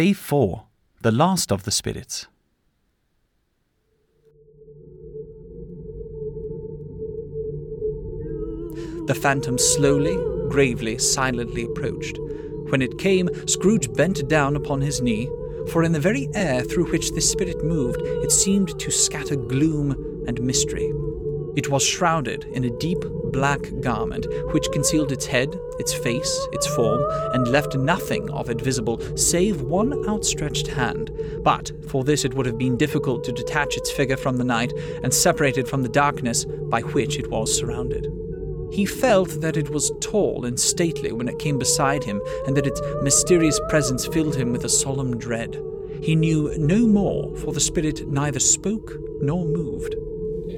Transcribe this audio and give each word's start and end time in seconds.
Day 0.00 0.14
4 0.14 0.64
The 1.02 1.12
Last 1.12 1.52
of 1.52 1.64
the 1.64 1.70
Spirits. 1.70 2.26
The 9.08 9.18
phantom 9.20 9.58
slowly, 9.58 10.16
gravely, 10.48 10.96
silently 10.96 11.64
approached. 11.64 12.18
When 12.70 12.80
it 12.80 12.96
came, 12.96 13.28
Scrooge 13.46 13.92
bent 13.92 14.26
down 14.26 14.56
upon 14.56 14.80
his 14.80 15.02
knee, 15.02 15.28
for 15.70 15.84
in 15.84 15.92
the 15.92 16.00
very 16.00 16.30
air 16.32 16.62
through 16.62 16.90
which 16.90 17.10
the 17.10 17.20
spirit 17.20 17.62
moved, 17.62 18.00
it 18.00 18.32
seemed 18.32 18.80
to 18.80 18.90
scatter 18.90 19.36
gloom 19.36 20.24
and 20.26 20.40
mystery. 20.40 20.94
It 21.56 21.68
was 21.68 21.82
shrouded 21.82 22.44
in 22.52 22.64
a 22.64 22.70
deep 22.78 23.04
black 23.32 23.70
garment 23.80 24.26
which 24.52 24.70
concealed 24.72 25.12
its 25.12 25.26
head, 25.26 25.58
its 25.78 25.92
face, 25.92 26.48
its 26.52 26.66
form, 26.66 27.02
and 27.32 27.48
left 27.48 27.76
nothing 27.76 28.30
of 28.30 28.50
it 28.50 28.60
visible 28.60 29.00
save 29.16 29.62
one 29.62 30.08
outstretched 30.08 30.68
hand. 30.68 31.10
But 31.42 31.72
for 31.88 32.04
this 32.04 32.24
it 32.24 32.34
would 32.34 32.46
have 32.46 32.58
been 32.58 32.76
difficult 32.76 33.24
to 33.24 33.32
detach 33.32 33.76
its 33.76 33.90
figure 33.90 34.16
from 34.16 34.36
the 34.36 34.44
night 34.44 34.72
and 35.02 35.12
separate 35.12 35.58
it 35.58 35.68
from 35.68 35.82
the 35.82 35.88
darkness 35.88 36.44
by 36.44 36.82
which 36.82 37.18
it 37.18 37.30
was 37.30 37.56
surrounded. 37.56 38.06
He 38.72 38.86
felt 38.86 39.40
that 39.40 39.56
it 39.56 39.70
was 39.70 39.92
tall 40.00 40.44
and 40.44 40.58
stately 40.58 41.10
when 41.10 41.28
it 41.28 41.40
came 41.40 41.58
beside 41.58 42.04
him, 42.04 42.22
and 42.46 42.56
that 42.56 42.68
its 42.68 42.80
mysterious 43.02 43.60
presence 43.68 44.06
filled 44.06 44.36
him 44.36 44.52
with 44.52 44.64
a 44.64 44.68
solemn 44.68 45.18
dread. 45.18 45.60
He 46.00 46.14
knew 46.14 46.54
no 46.56 46.86
more, 46.86 47.36
for 47.36 47.52
the 47.52 47.60
spirit 47.60 48.06
neither 48.08 48.38
spoke 48.38 48.96
nor 49.20 49.44
moved. 49.44 49.96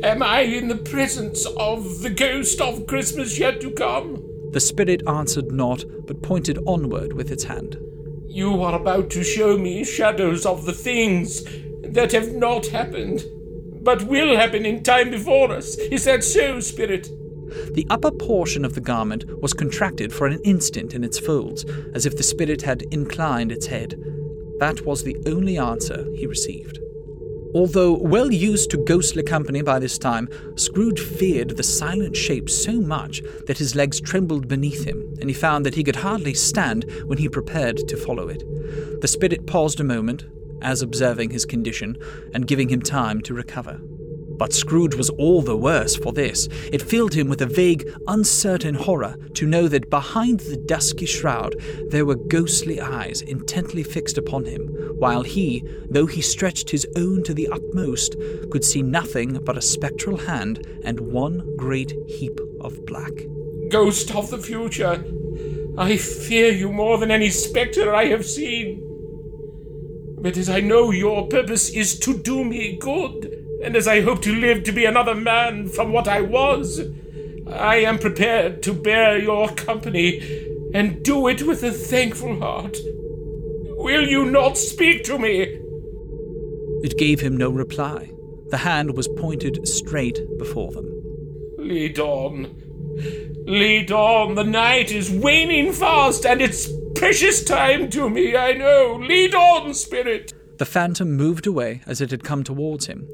Am 0.03 0.23
I 0.23 0.41
in 0.41 0.69
the 0.69 0.77
presence 0.77 1.47
of 1.57 2.03
the 2.03 2.11
ghost 2.11 2.61
of 2.61 2.87
Christmas 2.87 3.39
yet 3.39 3.61
to 3.61 3.71
come? 3.71 4.23
The 4.53 4.61
spirit 4.61 5.03
answered 5.07 5.53
not, 5.53 5.85
but 6.07 6.23
pointed 6.23 6.59
onward 6.67 7.13
with 7.13 7.31
its 7.31 7.45
hand. 7.45 7.79
You 8.27 8.63
are 8.63 8.75
about 8.75 9.11
to 9.11 9.23
show 9.23 9.57
me 9.59 9.85
shadows 9.85 10.45
of 10.45 10.65
the 10.65 10.73
things 10.73 11.45
that 11.83 12.13
have 12.13 12.33
not 12.33 12.67
happened, 12.67 13.25
but 13.83 14.05
will 14.05 14.37
happen 14.37 14.67
in 14.67 14.83
time 14.83 15.11
before 15.11 15.53
us. 15.53 15.77
Is 15.77 16.05
that 16.05 16.25
so, 16.25 16.61
Spirit? 16.61 17.09
The 17.75 17.87
upper 17.91 18.11
portion 18.11 18.65
of 18.65 18.75
the 18.75 18.81
garment 18.81 19.41
was 19.41 19.53
contracted 19.53 20.13
for 20.13 20.27
an 20.27 20.41
instant 20.43 20.95
in 20.95 21.05
its 21.05 21.19
folds, 21.19 21.65
as 21.95 22.07
if 22.07 22.17
the 22.17 22.23
spirit 22.23 22.63
had 22.63 22.83
inclined 22.91 23.53
its 23.53 23.67
head. 23.67 24.03
That 24.59 24.87
was 24.87 25.05
the 25.05 25.17
only 25.27 25.59
answer 25.59 26.07
he 26.15 26.27
received. 26.27 26.79
Although 27.55 27.99
well 27.99 28.33
used 28.33 28.71
to 28.71 28.79
ghostly 28.79 29.23
company 29.23 29.61
by 29.61 29.79
this 29.79 29.99
time, 29.99 30.29
Scrooge 30.57 31.01
feared 31.01 31.51
the 31.51 31.63
silent 31.63 32.17
shape 32.17 32.49
so 32.49 32.73
much 32.81 33.23
that 33.47 33.59
his 33.59 33.75
legs 33.75 34.01
trembled 34.01 34.49
beneath 34.49 34.85
him, 34.85 35.03
and 35.21 35.29
he 35.29 35.35
found 35.35 35.67
that 35.67 35.75
he 35.75 35.85
could 35.85 35.97
hardly 35.97 36.33
stand 36.33 36.91
when 37.05 37.19
he 37.19 37.29
prepared 37.29 37.77
to 37.89 37.97
follow 37.97 38.29
it. 38.29 38.43
The 39.01 39.09
spirit 39.09 39.47
paused 39.47 39.81
a 39.81 39.85
moment, 39.85 40.25
as 40.63 40.81
observing 40.81 41.31
his 41.31 41.45
condition, 41.45 41.99
and 42.33 42.47
giving 42.47 42.71
him 42.71 42.81
time 42.81 43.21
to 43.23 43.35
recover. 43.35 43.81
But 44.43 44.53
Scrooge 44.53 44.97
was 44.97 45.09
all 45.09 45.41
the 45.41 45.57
worse 45.57 45.95
for 45.95 46.13
this. 46.13 46.49
It 46.73 46.83
filled 46.83 47.15
him 47.15 47.29
with 47.29 47.41
a 47.43 47.47
vague, 47.47 47.89
uncertain 48.09 48.75
horror 48.75 49.15
to 49.35 49.47
know 49.47 49.69
that 49.69 49.89
behind 49.89 50.41
the 50.41 50.57
dusky 50.57 51.07
shroud 51.07 51.55
there 51.91 52.05
were 52.05 52.17
ghostly 52.17 52.81
eyes 52.81 53.23
intently 53.23 53.85
fixed 53.85 54.19
upon 54.19 54.47
him, 54.47 54.63
while 54.99 55.23
he, 55.23 55.63
though 55.89 56.07
he 56.07 56.21
stretched 56.21 56.71
his 56.71 56.85
own 56.97 57.23
to 57.23 57.33
the 57.33 57.47
utmost, 57.53 58.17
could 58.51 58.65
see 58.65 58.83
nothing 58.83 59.39
but 59.45 59.57
a 59.57 59.63
spectral 59.63 60.17
hand 60.17 60.67
and 60.83 60.99
one 60.99 61.55
great 61.57 61.95
heap 62.09 62.41
of 62.61 62.85
black. 62.85 63.13
Ghost 63.69 64.13
of 64.13 64.29
the 64.29 64.39
future, 64.39 65.05
I 65.79 65.97
fear 65.97 66.51
you 66.51 66.73
more 66.73 66.99
than 66.99 67.13
any 67.13 67.31
spectre 67.31 67.95
I 67.95 68.07
have 68.07 68.27
seen. 68.27 68.83
But 70.21 70.37
as 70.37 70.51
I 70.51 70.59
know 70.59 70.91
your 70.91 71.29
purpose 71.29 71.71
is 71.71 71.97
to 72.01 72.19
do 72.19 72.43
me 72.43 72.77
good, 72.77 73.42
and 73.63 73.77
as 73.77 73.87
I 73.87 74.01
hope 74.01 74.23
to 74.23 74.35
live 74.35 74.65
to 74.65 74.73
be 74.73 74.85
another 74.85 75.15
man 75.15 75.69
from 75.69 75.93
what 75.93 76.09
I 76.09 76.21
was, 76.21 76.81
I 77.51 77.77
am 77.77 77.99
prepared 77.99 78.63
to 78.65 78.73
bear 78.73 79.19
your 79.19 79.49
company 79.51 80.21
and 80.75 81.03
do 81.05 81.29
it 81.29 81.43
with 81.43 81.63
a 81.63 81.71
thankful 81.71 82.41
heart. 82.41 82.77
Will 83.77 84.07
you 84.07 84.25
not 84.25 84.57
speak 84.57 85.05
to 85.05 85.19
me? 85.19 85.59
It 86.83 86.99
gave 86.99 87.21
him 87.21 87.37
no 87.37 87.51
reply. 87.51 88.11
The 88.51 88.59
hand 88.59 88.97
was 88.97 89.09
pointed 89.09 89.67
straight 89.67 90.21
before 90.39 90.73
them. 90.73 90.89
Lead 91.59 91.99
on. 91.99 92.55
Lead 93.47 93.93
on. 93.93 94.35
The 94.35 94.45
night 94.45 94.91
is 94.91 95.11
waning 95.11 95.73
fast, 95.73 96.27
and 96.27 96.41
it's 96.41 96.69
precious 96.95 97.45
time 97.45 97.91
to 97.91 98.09
me, 98.11 98.37
I 98.37 98.53
know. 98.53 99.01
Lead 99.01 99.35
on, 99.35 99.75
spirit. 99.75 100.33
The 100.59 100.65
phantom 100.65 101.13
moved 101.13 101.47
away 101.47 101.83
as 101.87 102.01
it 102.01 102.11
had 102.11 102.25
come 102.25 102.45
towards 102.45 102.87
him. 102.87 103.09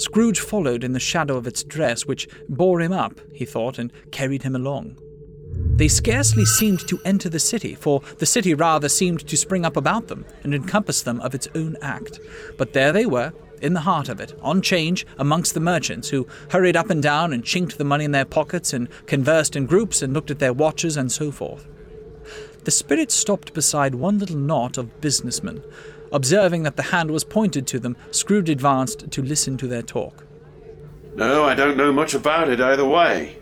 Scrooge 0.00 0.40
followed 0.40 0.82
in 0.82 0.94
the 0.94 0.98
shadow 0.98 1.36
of 1.36 1.46
its 1.46 1.62
dress, 1.62 2.06
which 2.06 2.26
bore 2.48 2.80
him 2.80 2.90
up, 2.90 3.20
he 3.34 3.44
thought, 3.44 3.78
and 3.78 3.92
carried 4.10 4.42
him 4.42 4.56
along. 4.56 4.96
They 5.76 5.88
scarcely 5.88 6.46
seemed 6.46 6.88
to 6.88 6.98
enter 7.04 7.28
the 7.28 7.38
city, 7.38 7.74
for 7.74 8.00
the 8.16 8.24
city 8.24 8.54
rather 8.54 8.88
seemed 8.88 9.26
to 9.28 9.36
spring 9.36 9.66
up 9.66 9.76
about 9.76 10.08
them 10.08 10.24
and 10.42 10.54
encompass 10.54 11.02
them 11.02 11.20
of 11.20 11.34
its 11.34 11.48
own 11.54 11.76
act. 11.82 12.18
But 12.56 12.72
there 12.72 12.92
they 12.92 13.04
were, 13.04 13.34
in 13.60 13.74
the 13.74 13.80
heart 13.80 14.08
of 14.08 14.20
it, 14.20 14.32
on 14.40 14.62
change, 14.62 15.06
amongst 15.18 15.52
the 15.52 15.60
merchants, 15.60 16.08
who 16.08 16.26
hurried 16.48 16.76
up 16.76 16.88
and 16.88 17.02
down 17.02 17.34
and 17.34 17.44
chinked 17.44 17.76
the 17.76 17.84
money 17.84 18.06
in 18.06 18.12
their 18.12 18.24
pockets 18.24 18.72
and 18.72 18.88
conversed 19.04 19.54
in 19.54 19.66
groups 19.66 20.00
and 20.00 20.14
looked 20.14 20.30
at 20.30 20.38
their 20.38 20.54
watches 20.54 20.96
and 20.96 21.12
so 21.12 21.30
forth. 21.30 21.66
The 22.64 22.70
spirit 22.70 23.10
stopped 23.10 23.52
beside 23.52 23.94
one 23.94 24.18
little 24.18 24.36
knot 24.36 24.78
of 24.78 25.02
businessmen. 25.02 25.62
Observing 26.12 26.64
that 26.64 26.76
the 26.76 26.82
hand 26.82 27.10
was 27.10 27.24
pointed 27.24 27.66
to 27.68 27.78
them, 27.78 27.96
Scrooge 28.10 28.48
advanced 28.48 29.10
to 29.10 29.22
listen 29.22 29.56
to 29.58 29.66
their 29.66 29.82
talk. 29.82 30.26
No, 31.14 31.44
I 31.44 31.54
don't 31.54 31.76
know 31.76 31.92
much 31.92 32.14
about 32.14 32.48
it 32.48 32.60
either 32.60 32.84
way. 32.84 33.36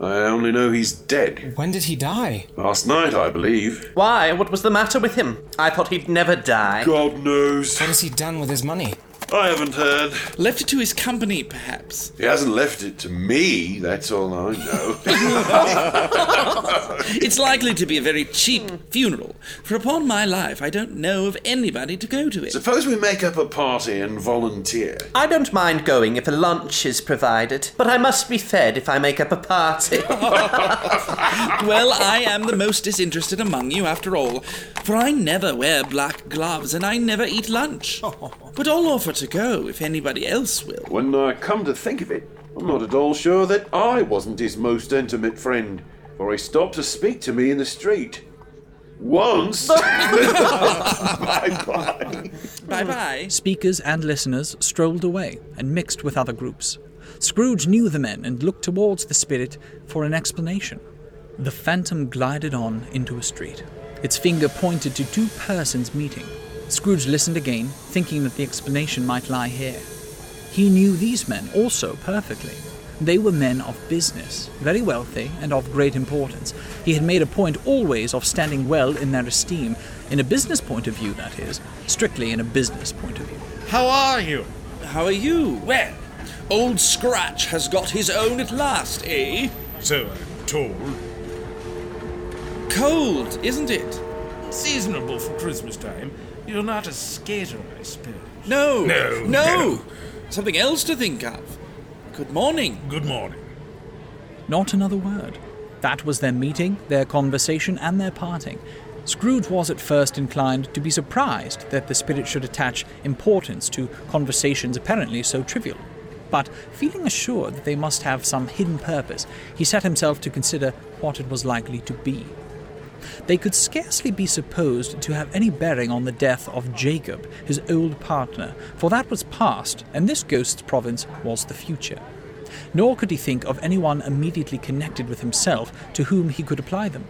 I 0.00 0.22
only 0.24 0.50
know 0.50 0.72
he's 0.72 0.92
dead. 0.92 1.56
When 1.56 1.70
did 1.70 1.84
he 1.84 1.94
die? 1.94 2.46
Last 2.56 2.86
night, 2.86 3.14
I 3.14 3.30
believe. 3.30 3.90
Why? 3.94 4.32
What 4.32 4.50
was 4.50 4.62
the 4.62 4.70
matter 4.70 4.98
with 4.98 5.14
him? 5.14 5.38
I 5.58 5.70
thought 5.70 5.88
he'd 5.88 6.08
never 6.08 6.34
die. 6.34 6.84
God 6.84 7.22
knows. 7.22 7.78
What 7.78 7.88
has 7.88 8.00
he 8.00 8.10
done 8.10 8.40
with 8.40 8.50
his 8.50 8.64
money? 8.64 8.94
I 9.34 9.48
haven't 9.48 9.74
heard. 9.74 10.12
Left 10.38 10.60
it 10.60 10.68
to 10.68 10.78
his 10.78 10.92
company, 10.92 11.42
perhaps. 11.42 12.12
He 12.16 12.22
hasn't 12.24 12.54
left 12.54 12.82
it 12.84 12.98
to 12.98 13.08
me, 13.08 13.80
that's 13.80 14.12
all 14.12 14.32
I 14.32 14.52
know. 14.52 15.00
It's 17.06 17.38
likely 17.38 17.74
to 17.74 17.84
be 17.86 17.98
a 17.98 18.02
very 18.02 18.24
cheap 18.24 18.70
funeral, 18.90 19.34
for 19.62 19.74
upon 19.76 20.06
my 20.06 20.24
life 20.24 20.62
I 20.62 20.70
don't 20.70 20.96
know 20.96 21.26
of 21.26 21.36
anybody 21.44 21.96
to 21.96 22.06
go 22.06 22.30
to 22.30 22.44
it. 22.44 22.52
Suppose 22.52 22.86
we 22.86 22.96
make 22.96 23.22
up 23.22 23.36
a 23.36 23.44
party 23.46 24.00
and 24.00 24.18
volunteer. 24.20 24.96
I 25.14 25.26
don't 25.26 25.52
mind 25.52 25.84
going 25.84 26.16
if 26.16 26.28
a 26.28 26.30
lunch 26.30 26.86
is 26.86 27.00
provided, 27.00 27.70
but 27.76 27.88
I 27.88 27.98
must 27.98 28.28
be 28.30 28.38
fed 28.38 28.76
if 28.78 28.88
I 28.88 28.98
make 28.98 29.20
up 29.20 29.32
a 29.32 29.36
party. 29.36 29.98
Well, 31.64 31.92
I 31.92 32.18
am 32.26 32.42
the 32.42 32.56
most 32.56 32.84
disinterested 32.84 33.40
among 33.40 33.70
you, 33.70 33.86
after 33.86 34.16
all, 34.16 34.44
for 34.84 34.96
I 34.96 35.10
never 35.12 35.54
wear 35.56 35.82
black 35.82 36.28
gloves 36.28 36.74
and 36.74 36.84
I 36.84 36.98
never 36.98 37.24
eat 37.24 37.48
lunch. 37.48 38.02
But 38.54 38.68
I'll 38.68 38.86
offer 38.86 39.12
to 39.12 39.26
go 39.26 39.66
if 39.66 39.82
anybody 39.82 40.28
else 40.28 40.64
will. 40.64 40.84
When 40.88 41.12
I 41.12 41.32
come 41.32 41.64
to 41.64 41.74
think 41.74 42.00
of 42.02 42.12
it, 42.12 42.30
I'm 42.56 42.68
not 42.68 42.82
at 42.82 42.94
all 42.94 43.14
sure 43.14 43.46
that 43.46 43.66
I 43.74 44.02
wasn't 44.02 44.38
his 44.38 44.56
most 44.56 44.92
intimate 44.92 45.36
friend, 45.36 45.82
for 46.16 46.30
he 46.30 46.38
stopped 46.38 46.76
to 46.76 46.84
speak 46.84 47.20
to 47.22 47.32
me 47.32 47.50
in 47.50 47.58
the 47.58 47.64
street. 47.64 48.24
Once. 49.00 49.66
bye 49.68 49.80
bye. 51.66 52.30
Bye 52.68 52.84
bye. 52.84 53.26
Speakers 53.28 53.80
and 53.80 54.04
listeners 54.04 54.54
strolled 54.60 55.02
away 55.02 55.40
and 55.56 55.74
mixed 55.74 56.04
with 56.04 56.16
other 56.16 56.32
groups. 56.32 56.78
Scrooge 57.18 57.66
knew 57.66 57.88
the 57.88 57.98
men 57.98 58.24
and 58.24 58.42
looked 58.42 58.62
towards 58.62 59.04
the 59.04 59.14
spirit 59.14 59.58
for 59.86 60.04
an 60.04 60.14
explanation. 60.14 60.78
The 61.38 61.50
phantom 61.50 62.08
glided 62.08 62.54
on 62.54 62.86
into 62.92 63.18
a 63.18 63.22
street. 63.22 63.64
Its 64.04 64.18
finger 64.18 64.50
pointed 64.50 64.94
to 64.94 65.04
two 65.12 65.26
persons 65.38 65.94
meeting. 65.94 66.26
Scrooge 66.68 67.06
listened 67.06 67.38
again, 67.38 67.68
thinking 67.68 68.22
that 68.22 68.34
the 68.34 68.42
explanation 68.42 69.06
might 69.06 69.30
lie 69.30 69.48
here. 69.48 69.80
He 70.50 70.68
knew 70.68 70.94
these 70.94 71.26
men 71.26 71.48
also 71.54 71.96
perfectly. 72.04 72.52
They 73.00 73.16
were 73.16 73.32
men 73.32 73.62
of 73.62 73.80
business, 73.88 74.48
very 74.60 74.82
wealthy 74.82 75.30
and 75.40 75.54
of 75.54 75.72
great 75.72 75.96
importance. 75.96 76.52
He 76.84 76.92
had 76.92 77.02
made 77.02 77.22
a 77.22 77.26
point 77.26 77.56
always 77.66 78.12
of 78.12 78.26
standing 78.26 78.68
well 78.68 78.94
in 78.94 79.10
their 79.10 79.26
esteem, 79.26 79.74
in 80.10 80.20
a 80.20 80.24
business 80.24 80.60
point 80.60 80.86
of 80.86 80.96
view, 80.96 81.14
that 81.14 81.38
is, 81.38 81.62
strictly 81.86 82.30
in 82.30 82.40
a 82.40 82.44
business 82.44 82.92
point 82.92 83.18
of 83.18 83.26
view. 83.26 83.40
How 83.68 83.86
are 83.86 84.20
you? 84.20 84.44
How 84.84 85.04
are 85.04 85.12
you? 85.12 85.62
Well, 85.64 85.94
old 86.50 86.78
Scratch 86.78 87.46
has 87.46 87.68
got 87.68 87.88
his 87.88 88.10
own 88.10 88.38
at 88.38 88.52
last, 88.52 89.02
eh? 89.06 89.48
So 89.80 90.10
I'm 90.10 90.46
told. 90.46 91.13
Cold, 92.74 93.38
isn't 93.44 93.70
it? 93.70 94.00
Seasonable 94.50 95.20
for 95.20 95.32
Christmas 95.38 95.76
time. 95.76 96.10
You're 96.44 96.64
not 96.64 96.88
a 96.88 96.92
skater, 96.92 97.60
I 97.78 97.84
suppose. 97.84 98.14
No. 98.46 98.84
No, 98.84 99.20
No. 99.20 99.26
no. 99.28 99.80
Something 100.28 100.56
else 100.56 100.82
to 100.84 100.96
think 100.96 101.22
of. 101.22 101.56
Good 102.14 102.32
morning. 102.32 102.80
Good 102.88 103.04
morning. 103.04 103.38
Not 104.48 104.74
another 104.74 104.96
word. 104.96 105.38
That 105.82 106.04
was 106.04 106.18
their 106.18 106.32
meeting, 106.32 106.78
their 106.88 107.04
conversation, 107.04 107.78
and 107.78 108.00
their 108.00 108.10
parting. 108.10 108.58
Scrooge 109.04 109.48
was 109.48 109.70
at 109.70 109.80
first 109.80 110.18
inclined 110.18 110.74
to 110.74 110.80
be 110.80 110.90
surprised 110.90 111.70
that 111.70 111.86
the 111.86 111.94
spirit 111.94 112.26
should 112.26 112.44
attach 112.44 112.84
importance 113.04 113.68
to 113.68 113.88
conversations 114.10 114.76
apparently 114.76 115.22
so 115.22 115.44
trivial. 115.44 115.78
But 116.28 116.48
feeling 116.72 117.06
assured 117.06 117.54
that 117.54 117.64
they 117.64 117.76
must 117.76 118.02
have 118.02 118.24
some 118.26 118.48
hidden 118.48 118.78
purpose, 118.78 119.28
he 119.56 119.62
set 119.62 119.84
himself 119.84 120.20
to 120.22 120.30
consider 120.30 120.70
what 121.00 121.20
it 121.20 121.30
was 121.30 121.44
likely 121.44 121.78
to 121.82 121.92
be. 121.92 122.26
They 123.26 123.36
could 123.36 123.54
scarcely 123.54 124.10
be 124.10 124.26
supposed 124.26 125.00
to 125.00 125.14
have 125.14 125.34
any 125.34 125.50
bearing 125.50 125.90
on 125.90 126.04
the 126.04 126.12
death 126.12 126.48
of 126.48 126.74
Jacob, 126.74 127.28
his 127.44 127.60
old 127.68 128.00
partner, 128.00 128.54
for 128.76 128.90
that 128.90 129.10
was 129.10 129.24
past, 129.24 129.84
and 129.92 130.08
this 130.08 130.22
ghost's 130.22 130.62
province 130.62 131.06
was 131.22 131.44
the 131.44 131.54
future. 131.54 132.00
Nor 132.72 132.96
could 132.96 133.10
he 133.10 133.16
think 133.16 133.44
of 133.44 133.58
anyone 133.62 134.02
immediately 134.02 134.58
connected 134.58 135.08
with 135.08 135.20
himself 135.20 135.72
to 135.94 136.04
whom 136.04 136.28
he 136.28 136.42
could 136.42 136.58
apply 136.58 136.88
them. 136.88 137.06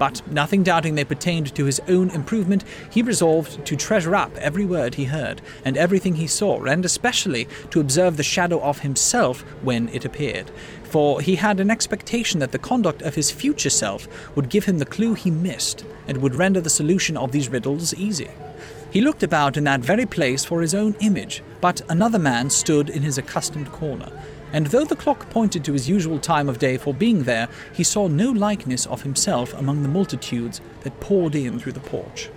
But 0.00 0.26
nothing 0.32 0.62
doubting 0.62 0.94
they 0.94 1.04
pertained 1.04 1.54
to 1.54 1.66
his 1.66 1.78
own 1.86 2.08
improvement, 2.08 2.64
he 2.90 3.02
resolved 3.02 3.66
to 3.66 3.76
treasure 3.76 4.16
up 4.16 4.34
every 4.38 4.64
word 4.64 4.94
he 4.94 5.04
heard, 5.04 5.42
and 5.62 5.76
everything 5.76 6.14
he 6.14 6.26
saw, 6.26 6.64
and 6.64 6.86
especially 6.86 7.46
to 7.70 7.80
observe 7.80 8.16
the 8.16 8.22
shadow 8.22 8.62
of 8.62 8.78
himself 8.78 9.42
when 9.62 9.90
it 9.90 10.06
appeared. 10.06 10.50
For 10.84 11.20
he 11.20 11.36
had 11.36 11.60
an 11.60 11.70
expectation 11.70 12.40
that 12.40 12.50
the 12.50 12.58
conduct 12.58 13.02
of 13.02 13.14
his 13.14 13.30
future 13.30 13.68
self 13.68 14.08
would 14.34 14.48
give 14.48 14.64
him 14.64 14.78
the 14.78 14.86
clue 14.86 15.12
he 15.12 15.30
missed, 15.30 15.84
and 16.08 16.16
would 16.22 16.34
render 16.34 16.62
the 16.62 16.70
solution 16.70 17.18
of 17.18 17.30
these 17.30 17.50
riddles 17.50 17.92
easy. 17.92 18.30
He 18.90 19.02
looked 19.02 19.22
about 19.22 19.58
in 19.58 19.64
that 19.64 19.80
very 19.80 20.06
place 20.06 20.46
for 20.46 20.62
his 20.62 20.74
own 20.74 20.96
image, 21.00 21.42
but 21.60 21.82
another 21.90 22.18
man 22.18 22.48
stood 22.48 22.88
in 22.88 23.02
his 23.02 23.18
accustomed 23.18 23.70
corner, 23.70 24.10
and 24.52 24.66
though 24.66 24.84
the 24.84 24.96
clock 24.96 25.30
pointed 25.30 25.64
to 25.64 25.72
his 25.72 25.88
usual 25.88 26.18
time 26.18 26.48
of 26.48 26.58
day 26.58 26.76
for 26.76 26.92
being 26.92 27.24
there, 27.24 27.48
he 27.72 27.84
saw 27.84 28.08
no 28.08 28.30
likeness 28.30 28.86
of 28.86 29.02
himself 29.02 29.54
among 29.54 29.82
the 29.82 29.88
multitudes 29.88 30.60
that 30.80 31.00
poured 31.00 31.34
in 31.34 31.58
through 31.58 31.72
the 31.72 31.80
porch. 31.80 32.30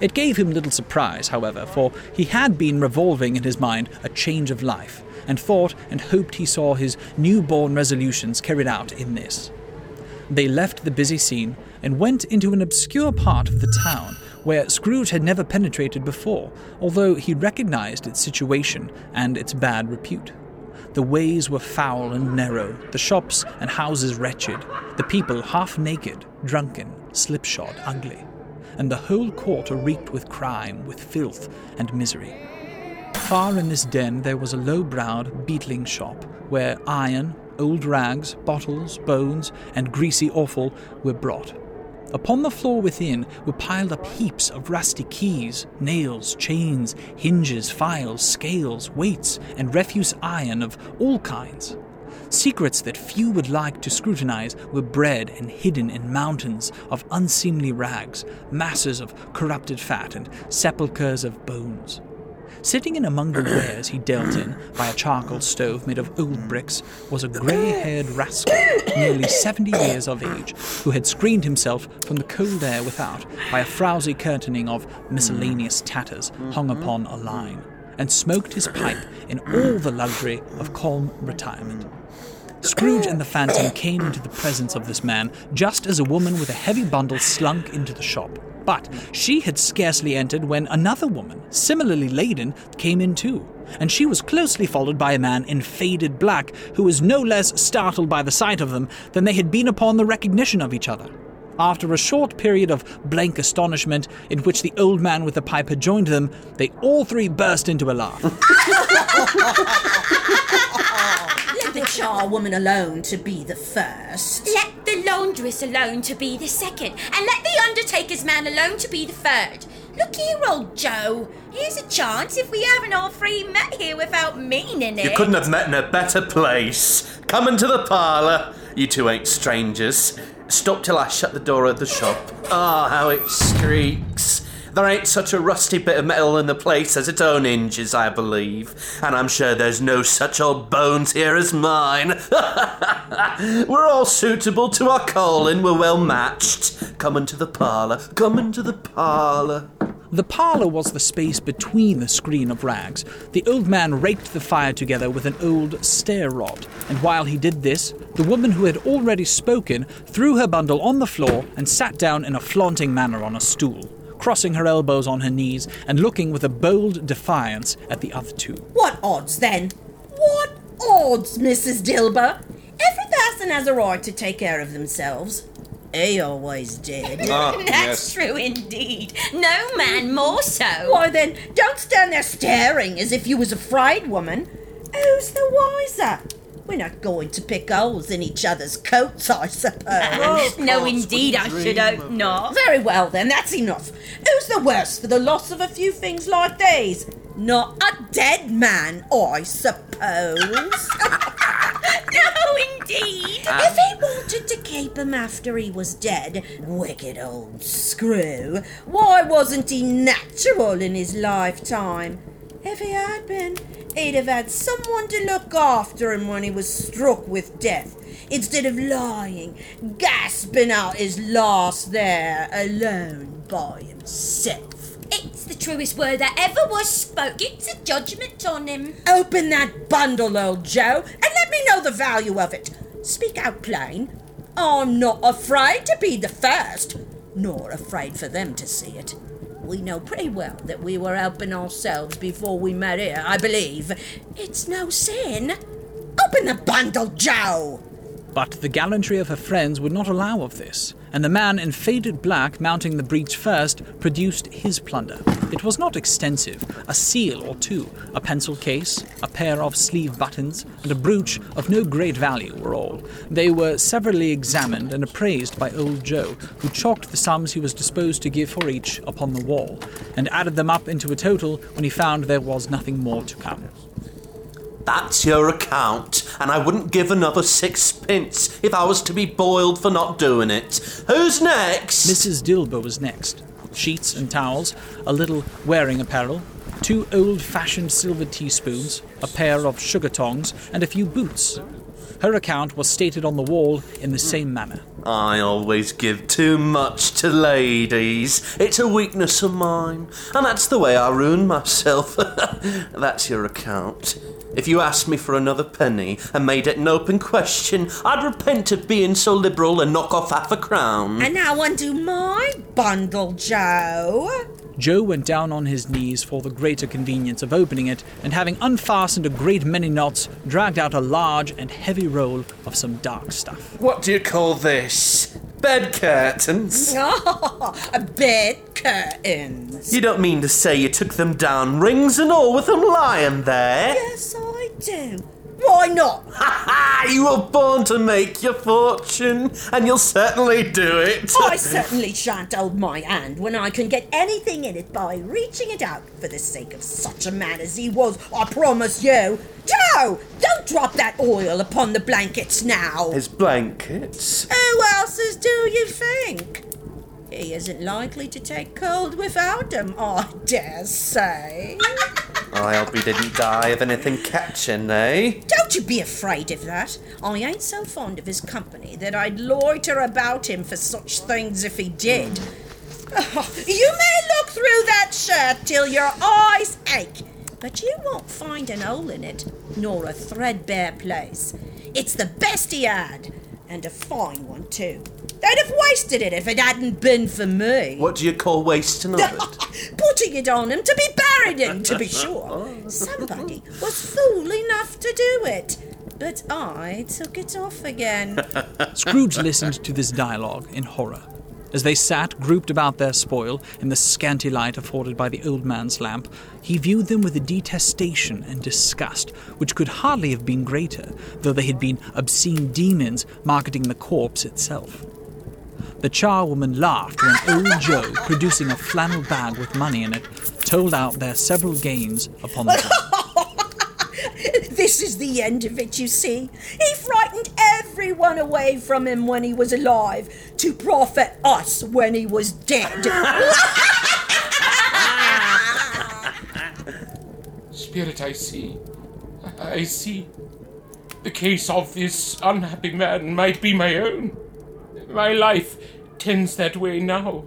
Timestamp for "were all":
262.56-263.02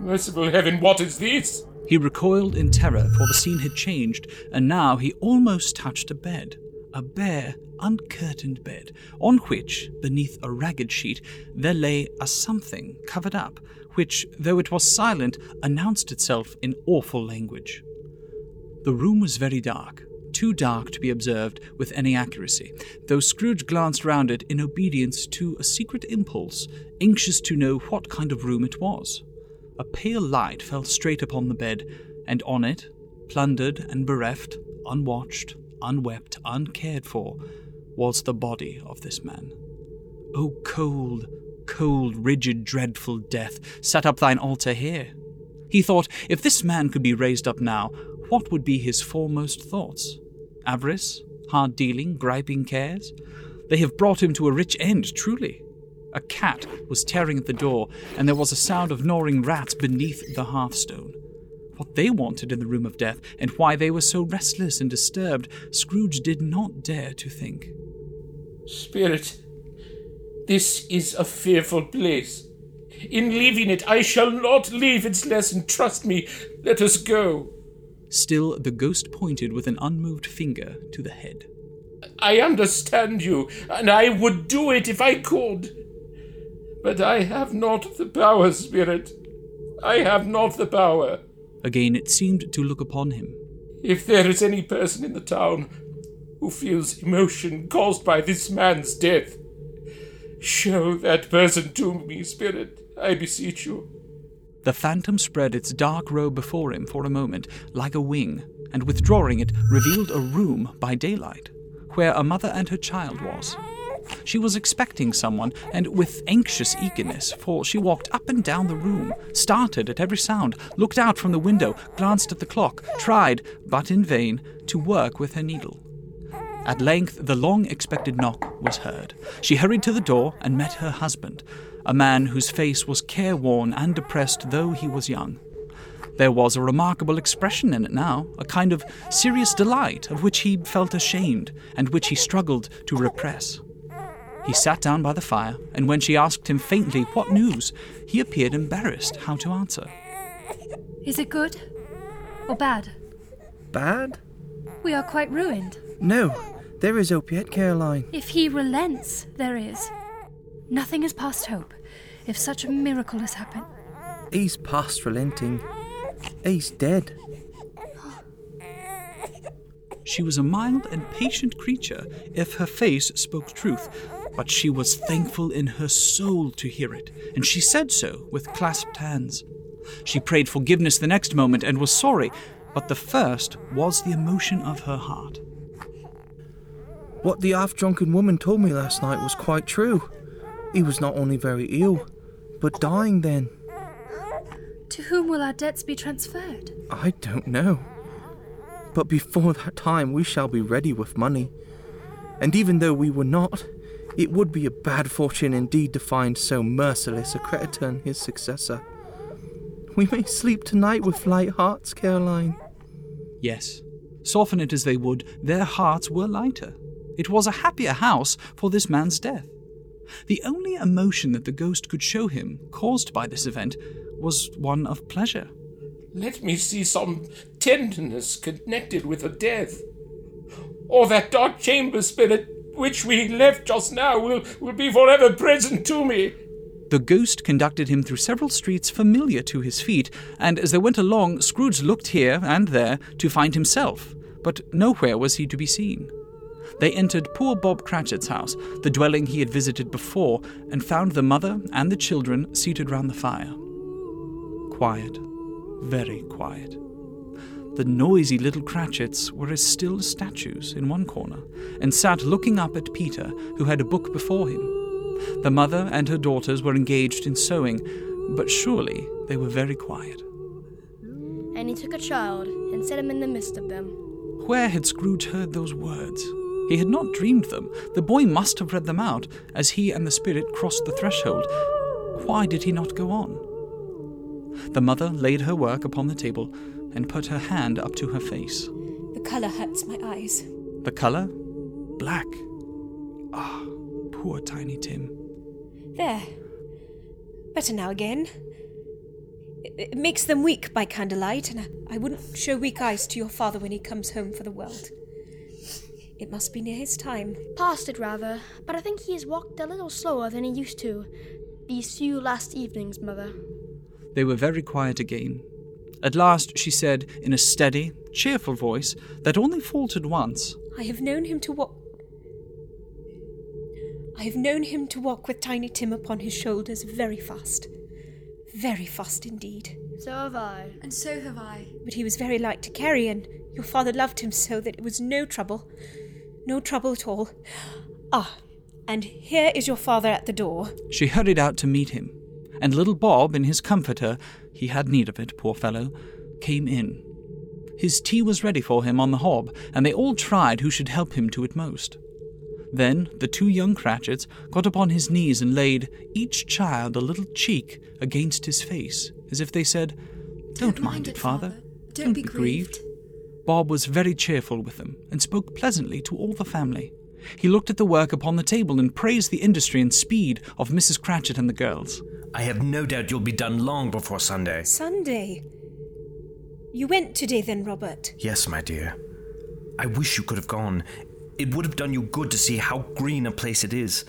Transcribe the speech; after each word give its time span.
Merciful 0.00 0.50
heaven, 0.50 0.80
what 0.80 0.98
is 0.98 1.18
this? 1.18 1.62
He 1.90 1.98
recoiled 1.98 2.56
in 2.56 2.70
terror, 2.70 3.06
for 3.18 3.26
the 3.26 3.34
scene 3.34 3.58
had 3.58 3.74
changed, 3.74 4.28
and 4.50 4.66
now 4.66 4.96
he 4.96 5.12
almost 5.20 5.76
touched 5.76 6.10
a 6.10 6.14
bed. 6.14 6.56
A 6.94 7.02
bare, 7.02 7.56
uncurtained 7.80 8.64
bed, 8.64 8.92
on 9.20 9.36
which, 9.48 9.90
beneath 10.00 10.38
a 10.42 10.50
ragged 10.50 10.90
sheet, 10.90 11.20
there 11.54 11.74
lay 11.74 12.08
a 12.18 12.26
something 12.26 12.96
covered 13.06 13.34
up, 13.34 13.60
which, 13.92 14.26
though 14.38 14.58
it 14.58 14.70
was 14.70 14.90
silent, 14.90 15.36
announced 15.62 16.12
itself 16.12 16.56
in 16.62 16.74
awful 16.86 17.22
language. 17.22 17.84
The 18.84 18.94
room 18.94 19.20
was 19.20 19.36
very 19.36 19.60
dark, 19.60 20.04
too 20.34 20.52
dark 20.52 20.90
to 20.90 21.00
be 21.00 21.10
observed 21.10 21.60
with 21.78 21.92
any 21.92 22.14
accuracy, 22.14 22.72
though 23.06 23.20
Scrooge 23.20 23.66
glanced 23.66 24.04
round 24.04 24.30
it 24.30 24.42
in 24.44 24.60
obedience 24.60 25.26
to 25.28 25.56
a 25.58 25.64
secret 25.64 26.04
impulse, 26.08 26.68
anxious 27.00 27.40
to 27.42 27.56
know 27.56 27.78
what 27.78 28.08
kind 28.08 28.32
of 28.32 28.44
room 28.44 28.64
it 28.64 28.80
was. 28.80 29.22
A 29.78 29.84
pale 29.84 30.20
light 30.20 30.62
fell 30.62 30.84
straight 30.84 31.22
upon 31.22 31.48
the 31.48 31.54
bed, 31.54 31.86
and 32.26 32.42
on 32.44 32.64
it, 32.64 32.86
plundered 33.28 33.78
and 33.88 34.06
bereft, 34.06 34.58
unwatched, 34.86 35.56
unwept, 35.82 36.38
uncared 36.44 37.06
for, 37.06 37.36
was 37.96 38.22
the 38.22 38.34
body 38.34 38.82
of 38.84 39.00
this 39.00 39.24
man. 39.24 39.52
O 40.34 40.52
cold, 40.64 41.26
cold, 41.66 42.16
rigid, 42.16 42.64
dreadful 42.64 43.18
death, 43.18 43.84
set 43.84 44.06
up 44.06 44.18
thine 44.18 44.38
altar 44.38 44.72
here. 44.72 45.12
He 45.70 45.82
thought, 45.82 46.08
if 46.28 46.42
this 46.42 46.62
man 46.62 46.88
could 46.88 47.02
be 47.02 47.14
raised 47.14 47.48
up 47.48 47.60
now, 47.60 47.88
what 48.28 48.50
would 48.50 48.64
be 48.64 48.78
his 48.78 49.02
foremost 49.02 49.62
thoughts? 49.62 50.18
Avarice? 50.66 51.22
Hard 51.50 51.76
dealing? 51.76 52.16
Griping 52.16 52.64
cares? 52.64 53.12
They 53.70 53.76
have 53.78 53.96
brought 53.96 54.22
him 54.22 54.32
to 54.34 54.48
a 54.48 54.52
rich 54.52 54.76
end, 54.80 55.14
truly. 55.14 55.62
A 56.12 56.20
cat 56.20 56.66
was 56.88 57.04
tearing 57.04 57.38
at 57.38 57.46
the 57.46 57.52
door, 57.52 57.88
and 58.16 58.28
there 58.28 58.34
was 58.34 58.52
a 58.52 58.56
sound 58.56 58.92
of 58.92 59.04
gnawing 59.04 59.42
rats 59.42 59.74
beneath 59.74 60.34
the 60.34 60.44
hearthstone. 60.44 61.12
What 61.76 61.96
they 61.96 62.08
wanted 62.08 62.52
in 62.52 62.60
the 62.60 62.66
room 62.66 62.86
of 62.86 62.96
death, 62.96 63.20
and 63.38 63.50
why 63.52 63.74
they 63.74 63.90
were 63.90 64.00
so 64.00 64.22
restless 64.22 64.80
and 64.80 64.88
disturbed, 64.88 65.48
Scrooge 65.72 66.20
did 66.20 66.40
not 66.40 66.82
dare 66.82 67.14
to 67.14 67.28
think. 67.28 67.70
Spirit, 68.66 69.38
this 70.46 70.86
is 70.88 71.14
a 71.14 71.24
fearful 71.24 71.86
place. 71.86 72.46
In 73.10 73.30
leaving 73.30 73.70
it, 73.70 73.88
I 73.88 74.02
shall 74.02 74.30
not 74.30 74.70
leave 74.70 75.04
its 75.04 75.26
lesson. 75.26 75.66
Trust 75.66 76.06
me. 76.06 76.28
Let 76.62 76.80
us 76.80 76.96
go. 76.96 77.53
Still, 78.14 78.56
the 78.60 78.70
ghost 78.70 79.10
pointed 79.10 79.52
with 79.52 79.66
an 79.66 79.76
unmoved 79.80 80.24
finger 80.24 80.76
to 80.92 81.02
the 81.02 81.10
head. 81.10 81.46
I 82.20 82.40
understand 82.40 83.24
you, 83.24 83.48
and 83.68 83.90
I 83.90 84.08
would 84.08 84.46
do 84.46 84.70
it 84.70 84.86
if 84.86 85.00
I 85.00 85.16
could. 85.16 85.74
But 86.80 87.00
I 87.00 87.24
have 87.24 87.52
not 87.52 87.96
the 87.96 88.06
power, 88.06 88.52
Spirit. 88.52 89.10
I 89.82 89.96
have 89.98 90.28
not 90.28 90.56
the 90.56 90.66
power. 90.66 91.22
Again 91.64 91.96
it 91.96 92.08
seemed 92.08 92.52
to 92.52 92.62
look 92.62 92.80
upon 92.80 93.10
him. 93.10 93.34
If 93.82 94.06
there 94.06 94.28
is 94.28 94.42
any 94.42 94.62
person 94.62 95.04
in 95.04 95.12
the 95.12 95.20
town 95.20 95.68
who 96.38 96.50
feels 96.50 96.98
emotion 96.98 97.66
caused 97.66 98.04
by 98.04 98.20
this 98.20 98.48
man's 98.48 98.94
death, 98.94 99.36
show 100.38 100.94
that 100.98 101.30
person 101.30 101.72
to 101.72 101.94
me, 101.94 102.22
Spirit, 102.22 102.78
I 102.96 103.16
beseech 103.16 103.66
you. 103.66 103.88
The 104.64 104.72
phantom 104.72 105.18
spread 105.18 105.54
its 105.54 105.74
dark 105.74 106.10
robe 106.10 106.34
before 106.34 106.72
him 106.72 106.86
for 106.86 107.04
a 107.04 107.10
moment, 107.10 107.48
like 107.74 107.94
a 107.94 108.00
wing, 108.00 108.42
and 108.72 108.84
withdrawing 108.84 109.40
it, 109.40 109.52
revealed 109.70 110.10
a 110.10 110.18
room 110.18 110.74
by 110.80 110.94
daylight, 110.94 111.50
where 111.90 112.12
a 112.12 112.24
mother 112.24 112.48
and 112.48 112.70
her 112.70 112.78
child 112.78 113.20
was. 113.20 113.56
She 114.24 114.38
was 114.38 114.56
expecting 114.56 115.12
someone, 115.12 115.52
and 115.74 115.86
with 115.86 116.22
anxious 116.26 116.74
eagerness, 116.76 117.32
for 117.32 117.62
she 117.62 117.76
walked 117.76 118.08
up 118.12 118.28
and 118.30 118.42
down 118.42 118.66
the 118.66 118.74
room, 118.74 119.12
started 119.34 119.90
at 119.90 120.00
every 120.00 120.18
sound, 120.18 120.56
looked 120.78 120.98
out 120.98 121.18
from 121.18 121.32
the 121.32 121.38
window, 121.38 121.76
glanced 121.96 122.32
at 122.32 122.38
the 122.38 122.46
clock, 122.46 122.84
tried, 122.98 123.42
but 123.66 123.90
in 123.90 124.02
vain, 124.02 124.40
to 124.66 124.78
work 124.78 125.20
with 125.20 125.34
her 125.34 125.42
needle. 125.42 125.78
At 126.64 126.80
length, 126.80 127.18
the 127.20 127.36
long 127.36 127.66
expected 127.66 128.16
knock 128.16 128.62
was 128.62 128.78
heard. 128.78 129.12
She 129.42 129.56
hurried 129.56 129.82
to 129.82 129.92
the 129.92 130.00
door 130.00 130.34
and 130.40 130.56
met 130.56 130.72
her 130.74 130.90
husband, 130.90 131.42
a 131.86 131.94
man 131.94 132.26
whose 132.26 132.50
face 132.50 132.86
was 132.86 133.02
careworn 133.02 133.72
and 133.74 133.94
depressed 133.94 134.50
though 134.50 134.70
he 134.70 134.88
was 134.88 135.08
young. 135.08 135.38
There 136.16 136.32
was 136.32 136.54
a 136.54 136.62
remarkable 136.62 137.18
expression 137.18 137.74
in 137.74 137.84
it 137.84 137.92
now, 137.92 138.26
a 138.38 138.44
kind 138.44 138.72
of 138.72 138.84
serious 139.10 139.52
delight 139.52 140.10
of 140.10 140.22
which 140.22 140.40
he 140.40 140.56
felt 140.58 140.94
ashamed 140.94 141.52
and 141.76 141.88
which 141.88 142.08
he 142.08 142.14
struggled 142.14 142.68
to 142.86 142.96
repress. 142.96 143.60
He 144.46 144.52
sat 144.52 144.80
down 144.80 145.02
by 145.02 145.14
the 145.14 145.20
fire, 145.20 145.56
and 145.72 145.88
when 145.88 146.00
she 146.00 146.16
asked 146.16 146.48
him 146.48 146.58
faintly 146.58 147.02
what 147.14 147.32
news, 147.32 147.72
he 148.06 148.20
appeared 148.20 148.54
embarrassed 148.54 149.16
how 149.16 149.36
to 149.36 149.52
answer. 149.52 149.90
Is 151.04 151.18
it 151.18 151.30
good? 151.30 151.60
Or 152.48 152.54
bad? 152.54 152.90
Bad? 153.72 154.18
We 154.82 154.92
are 154.92 155.02
quite 155.02 155.30
ruined. 155.30 155.78
No, 155.98 156.34
there 156.80 156.98
is 156.98 157.10
hope 157.10 157.32
yet, 157.32 157.50
Caroline. 157.50 158.04
If 158.12 158.28
he 158.28 158.48
relents, 158.48 159.26
there 159.36 159.56
is. 159.56 159.90
Nothing 160.74 161.04
is 161.04 161.12
past 161.12 161.46
hope, 161.46 161.72
if 162.26 162.36
such 162.36 162.64
a 162.64 162.68
miracle 162.68 163.20
has 163.20 163.34
happened. 163.34 163.64
He's 164.32 164.56
past 164.56 165.06
relenting. 165.06 165.62
He's 166.42 166.72
dead. 166.72 167.16
She 170.02 170.24
was 170.24 170.36
a 170.36 170.42
mild 170.42 170.88
and 170.90 171.08
patient 171.12 171.58
creature 171.58 172.04
if 172.34 172.54
her 172.54 172.66
face 172.66 173.12
spoke 173.14 173.52
truth, 173.52 173.88
but 174.34 174.50
she 174.50 174.68
was 174.68 174.96
thankful 174.96 175.52
in 175.52 175.68
her 175.68 175.86
soul 175.86 176.50
to 176.50 176.66
hear 176.66 176.92
it, 176.92 177.12
and 177.36 177.46
she 177.46 177.60
said 177.60 177.92
so 177.92 178.26
with 178.32 178.52
clasped 178.52 178.96
hands. 178.96 179.44
She 180.02 180.18
prayed 180.18 180.48
forgiveness 180.48 180.98
the 180.98 181.06
next 181.06 181.36
moment 181.36 181.62
and 181.62 181.78
was 181.78 181.92
sorry, 181.92 182.32
but 182.74 182.88
the 182.88 182.96
first 182.96 183.56
was 183.72 184.02
the 184.02 184.10
emotion 184.10 184.60
of 184.62 184.80
her 184.80 184.96
heart. 184.96 185.38
What 187.22 187.42
the 187.42 187.52
half 187.52 187.74
drunken 187.74 188.12
woman 188.12 188.38
told 188.38 188.60
me 188.60 188.72
last 188.72 189.02
night 189.02 189.22
was 189.22 189.36
quite 189.36 189.68
true. 189.68 190.10
He 190.74 190.82
was 190.82 191.00
not 191.00 191.16
only 191.16 191.36
very 191.36 191.66
ill, 191.66 192.04
but 192.60 192.80
dying 192.80 193.20
then. 193.20 193.48
To 194.90 195.02
whom 195.02 195.28
will 195.28 195.40
our 195.40 195.52
debts 195.52 195.82
be 195.82 195.96
transferred? 195.96 196.72
I 196.90 197.10
don't 197.20 197.46
know. 197.46 197.78
But 198.92 199.08
before 199.08 199.52
that 199.54 199.76
time, 199.76 200.12
we 200.12 200.24
shall 200.24 200.48
be 200.48 200.60
ready 200.60 200.92
with 200.92 201.16
money. 201.16 201.50
And 202.40 202.54
even 202.56 202.80
though 202.80 202.92
we 202.92 203.10
were 203.10 203.24
not, 203.24 203.64
it 204.16 204.32
would 204.32 204.52
be 204.52 204.66
a 204.66 204.70
bad 204.70 205.10
fortune 205.10 205.54
indeed 205.54 205.92
to 205.92 206.00
find 206.00 206.36
so 206.36 206.62
merciless 206.62 207.34
a 207.34 207.38
creditor 207.38 207.88
and 207.88 208.02
his 208.02 208.18
successor. 208.18 208.82
We 209.96 210.06
may 210.10 210.24
sleep 210.24 210.64
tonight 210.64 211.02
with 211.02 211.26
light 211.26 211.50
hearts, 211.50 211.94
Caroline. 211.94 212.56
Yes, 213.40 213.80
soften 214.24 214.60
it 214.60 214.72
as 214.72 214.82
they 214.84 214.96
would, 214.96 215.24
their 215.40 215.64
hearts 215.64 216.10
were 216.10 216.26
lighter. 216.26 216.74
It 217.16 217.28
was 217.28 217.46
a 217.46 217.52
happier 217.62 217.92
house 217.92 218.36
for 218.56 218.70
this 218.70 218.88
man's 218.88 219.20
death. 219.20 219.48
The 220.26 220.42
only 220.44 220.74
emotion 220.74 221.32
that 221.32 221.44
the 221.44 221.52
ghost 221.52 221.88
could 221.88 222.02
show 222.02 222.28
him, 222.28 222.58
caused 222.70 223.12
by 223.12 223.26
this 223.26 223.46
event, 223.46 223.76
was 224.18 224.50
one 224.56 224.86
of 224.86 225.08
pleasure. 225.08 225.48
Let 226.14 226.42
me 226.42 226.56
see 226.56 226.84
some 226.84 227.26
tenderness 227.58 228.36
connected 228.36 229.04
with 229.04 229.22
her 229.22 229.28
death. 229.28 229.80
Or 230.88 231.06
that 231.08 231.30
dark 231.30 231.58
chamber 231.58 232.02
spirit 232.02 232.48
which 232.74 233.04
we 233.04 233.28
left 233.28 233.66
just 233.66 233.92
now 233.92 234.18
will, 234.18 234.42
will 234.60 234.72
be 234.72 234.92
forever 234.92 235.32
present 235.32 235.86
to 235.86 236.04
me. 236.04 236.34
The 236.90 236.98
ghost 236.98 237.44
conducted 237.44 237.88
him 237.88 238.02
through 238.02 238.18
several 238.18 238.50
streets 238.50 238.90
familiar 238.90 239.42
to 239.42 239.60
his 239.60 239.80
feet, 239.80 240.10
and 240.38 240.58
as 240.58 240.70
they 240.70 240.78
went 240.78 240.98
along, 240.98 241.40
Scrooge 241.40 241.82
looked 241.82 242.08
here 242.08 242.40
and 242.42 242.68
there 242.68 242.98
to 243.18 243.30
find 243.30 243.54
himself, 243.54 244.14
but 244.42 244.60
nowhere 244.72 245.18
was 245.18 245.36
he 245.36 245.46
to 245.46 245.56
be 245.56 245.66
seen. 245.66 246.10
They 246.80 246.92
entered 246.92 247.32
poor 247.34 247.56
Bob 247.56 247.84
Cratchit's 247.84 248.26
house, 248.26 248.56
the 248.82 248.90
dwelling 248.90 249.26
he 249.26 249.40
had 249.40 249.50
visited 249.50 249.90
before, 249.90 250.40
and 250.70 250.84
found 250.84 251.12
the 251.12 251.22
mother 251.22 251.60
and 251.72 251.90
the 251.90 251.96
children 251.96 252.54
seated 252.54 252.90
round 252.90 253.08
the 253.08 253.14
fire. 253.14 253.52
Quiet, 254.76 255.18
very 255.82 256.22
quiet. 256.22 256.76
The 257.76 257.84
noisy 257.84 258.38
little 258.38 258.62
Cratchits 258.62 259.32
were 259.32 259.50
as 259.50 259.64
still 259.64 259.98
as 259.98 260.08
statues 260.08 260.74
in 260.74 260.88
one 260.88 261.04
corner, 261.04 261.38
and 261.80 261.92
sat 261.92 262.22
looking 262.22 262.58
up 262.58 262.76
at 262.76 262.92
Peter, 262.92 263.28
who 263.56 263.64
had 263.64 263.80
a 263.80 263.84
book 263.84 264.12
before 264.12 264.48
him. 264.48 265.42
The 265.42 265.50
mother 265.50 265.88
and 265.92 266.08
her 266.08 266.18
daughters 266.18 266.62
were 266.62 266.76
engaged 266.76 267.26
in 267.26 267.34
sewing, 267.34 267.80
but 268.36 268.50
surely 268.50 269.08
they 269.26 269.36
were 269.36 269.48
very 269.48 269.74
quiet. 269.74 270.22
And 271.56 271.68
he 271.68 271.74
took 271.74 271.94
a 271.94 271.98
child 271.98 272.46
and 272.46 272.84
set 272.84 272.98
him 272.98 273.10
in 273.10 273.20
the 273.20 273.28
midst 273.28 273.56
of 273.56 273.68
them. 273.68 273.86
Where 274.46 274.68
had 274.68 274.86
Scrooge 274.86 275.26
heard 275.26 275.52
those 275.52 275.74
words? 275.74 276.24
He 276.68 276.78
had 276.78 276.88
not 276.88 277.12
dreamed 277.12 277.46
them. 277.46 277.70
The 277.94 278.02
boy 278.02 278.24
must 278.24 278.58
have 278.58 278.72
read 278.72 278.84
them 278.84 279.00
out 279.00 279.26
as 279.54 279.70
he 279.70 279.90
and 279.90 280.06
the 280.06 280.10
spirit 280.10 280.52
crossed 280.54 280.84
the 280.84 280.92
threshold. 280.92 281.46
Why 282.24 282.46
did 282.46 282.62
he 282.62 282.72
not 282.72 282.94
go 282.94 283.10
on? 283.10 283.38
The 284.72 284.80
mother 284.80 285.10
laid 285.10 285.42
her 285.42 285.54
work 285.54 285.84
upon 285.84 286.06
the 286.06 286.14
table 286.14 286.52
and 286.94 287.08
put 287.08 287.26
her 287.26 287.38
hand 287.38 287.78
up 287.78 287.94
to 287.96 288.08
her 288.08 288.20
face. 288.20 288.66
The 289.14 289.22
colour 289.24 289.48
hurts 289.48 289.84
my 289.86 289.98
eyes. 290.02 290.44
The 290.82 290.92
colour? 290.92 291.28
Black. 291.98 292.26
Ah, 293.32 293.64
poor 294.12 294.40
Tiny 294.40 294.76
Tim. 294.76 295.10
There. 295.96 296.22
Better 297.54 297.72
now 297.72 297.90
again. 297.90 298.28
It, 299.64 299.92
it 299.92 299.98
makes 299.98 300.24
them 300.24 300.42
weak 300.42 300.72
by 300.72 300.84
candlelight, 300.84 301.50
and 301.50 301.60
I, 301.60 301.94
I 301.94 301.98
wouldn't 301.98 302.36
show 302.36 302.56
weak 302.56 302.80
eyes 302.80 303.06
to 303.08 303.18
your 303.18 303.28
father 303.28 303.58
when 303.58 303.72
he 303.72 303.78
comes 303.78 304.10
home 304.12 304.32
for 304.32 304.42
the 304.42 304.50
world. 304.50 304.90
It 306.24 306.30
must 306.30 306.54
be 306.54 306.62
near 306.62 306.78
his 306.78 306.96
time. 306.96 307.36
Past 307.54 307.90
it, 307.90 307.98
rather, 307.98 308.40
but 308.64 308.74
I 308.74 308.80
think 308.80 308.98
he 308.98 309.12
has 309.12 309.26
walked 309.26 309.60
a 309.60 309.66
little 309.66 309.90
slower 309.90 310.30
than 310.30 310.42
he 310.42 310.52
used 310.52 310.78
to 310.78 311.04
these 311.68 311.98
few 311.98 312.18
last 312.18 312.54
evenings, 312.54 312.98
Mother. 312.98 313.34
They 314.14 314.24
were 314.24 314.34
very 314.34 314.62
quiet 314.62 314.98
again. 314.98 315.42
At 316.02 316.14
last 316.14 316.56
she 316.56 316.70
said, 316.70 317.04
in 317.20 317.34
a 317.34 317.38
steady, 317.38 317.92
cheerful 318.14 318.54
voice 318.54 318.96
that 319.20 319.36
only 319.36 319.60
faltered 319.60 320.06
once, 320.06 320.56
I 320.78 320.84
have 320.84 321.02
known 321.02 321.26
him 321.26 321.40
to 321.40 321.52
walk. 321.52 321.76
I 324.16 324.22
have 324.22 324.36
known 324.36 324.62
him 324.62 324.86
to 324.88 325.00
walk 325.00 325.28
with 325.28 325.40
Tiny 325.40 325.68
Tim 325.68 325.92
upon 325.92 326.20
his 326.20 326.32
shoulders 326.32 326.84
very 326.84 327.18
fast. 327.20 327.68
Very 328.54 328.86
fast 328.86 329.26
indeed. 329.26 329.76
So 329.98 330.10
have 330.10 330.36
I. 330.36 330.70
And 330.80 330.94
so 330.94 331.20
have 331.20 331.36
I. 331.36 331.66
But 331.84 331.92
he 331.92 332.02
was 332.02 332.16
very 332.16 332.38
light 332.38 332.62
to 332.62 332.70
carry, 332.70 333.08
and 333.08 333.28
your 333.52 333.64
father 333.64 333.92
loved 333.92 334.20
him 334.20 334.32
so 334.32 334.58
that 334.62 334.76
it 334.78 334.82
was 334.82 335.02
no 335.02 335.26
trouble. 335.26 335.68
No 336.46 336.60
trouble 336.60 336.92
at 336.92 337.06
all. 337.06 337.30
Ah, 338.12 338.36
and 338.86 339.04
here 339.04 339.50
is 339.54 339.66
your 339.66 339.76
father 339.76 340.08
at 340.08 340.26
the 340.26 340.32
door. 340.32 340.70
She 340.90 341.06
hurried 341.06 341.38
out 341.38 341.56
to 341.58 341.66
meet 341.66 341.90
him, 341.90 342.10
and 342.60 342.74
little 342.74 342.94
Bob, 342.94 343.34
in 343.34 343.44
his 343.44 343.60
comforter, 343.60 344.18
he 344.52 344.68
had 344.68 344.88
need 344.88 345.08
of 345.08 345.18
it, 345.18 345.36
poor 345.36 345.54
fellow, 345.54 345.90
came 346.40 346.68
in. 346.68 347.02
His 347.78 348.00
tea 348.00 348.22
was 348.22 348.44
ready 348.44 348.60
for 348.60 348.84
him 348.84 349.00
on 349.00 349.10
the 349.10 349.18
hob, 349.18 349.54
and 349.72 349.84
they 349.84 349.92
all 349.92 350.14
tried 350.14 350.60
who 350.60 350.70
should 350.70 350.88
help 350.88 351.14
him 351.14 351.28
to 351.30 351.44
it 351.44 351.56
most. 351.56 351.96
Then 352.72 353.08
the 353.18 353.28
two 353.28 353.48
young 353.48 353.74
Cratchits 353.74 354.26
got 354.50 354.66
upon 354.66 354.90
his 354.90 355.10
knees 355.10 355.40
and 355.40 355.54
laid 355.54 355.88
each 356.14 356.46
child 356.46 356.96
a 356.96 357.00
little 357.00 357.24
cheek 357.34 357.80
against 358.00 358.46
his 358.46 358.62
face, 358.62 359.12
as 359.30 359.40
if 359.40 359.52
they 359.52 359.64
said, 359.64 359.96
Don't, 360.54 360.80
mind 360.80 361.08
it, 361.08 361.16
father. 361.16 361.54
Don't, 361.92 362.12
be 362.12 362.22
grieved. 362.22 362.78
Bob 363.46 363.70
was 363.70 363.86
very 363.86 364.14
cheerful 364.14 364.62
with 364.62 364.78
them, 364.78 364.96
and 365.10 365.20
spoke 365.20 365.54
pleasantly 365.54 366.00
to 366.02 366.16
all 366.16 366.32
the 366.32 366.44
family. 366.44 366.92
He 367.38 367.48
looked 367.48 367.70
at 367.70 367.76
the 367.76 367.86
work 367.86 368.12
upon 368.12 368.36
the 368.36 368.42
table 368.42 368.78
and 368.78 368.94
praised 368.94 369.30
the 369.30 369.42
industry 369.42 369.80
and 369.80 369.92
speed 369.92 370.40
of 370.58 370.68
Mrs. 370.70 371.00
Cratchit 371.00 371.38
and 371.38 371.48
the 371.48 371.54
girls. 371.54 372.02
I 372.34 372.42
have 372.42 372.62
no 372.62 372.84
doubt 372.84 373.10
you'll 373.10 373.20
be 373.20 373.32
done 373.32 373.64
long 373.64 373.90
before 373.90 374.20
Sunday. 374.20 374.64
Sunday? 374.64 375.44
You 376.72 376.86
went 376.86 377.14
today 377.14 377.40
then, 377.40 377.64
Robert? 377.64 378.14
Yes, 378.18 378.48
my 378.48 378.60
dear. 378.60 378.96
I 379.78 379.86
wish 379.86 380.18
you 380.18 380.24
could 380.24 380.38
have 380.38 380.48
gone. 380.48 380.84
It 381.38 381.54
would 381.54 381.64
have 381.64 381.76
done 381.76 381.92
you 381.92 382.02
good 382.02 382.30
to 382.32 382.38
see 382.38 382.56
how 382.56 382.78
green 382.96 383.26
a 383.26 383.32
place 383.32 383.64
it 383.64 383.72
is. 383.72 384.04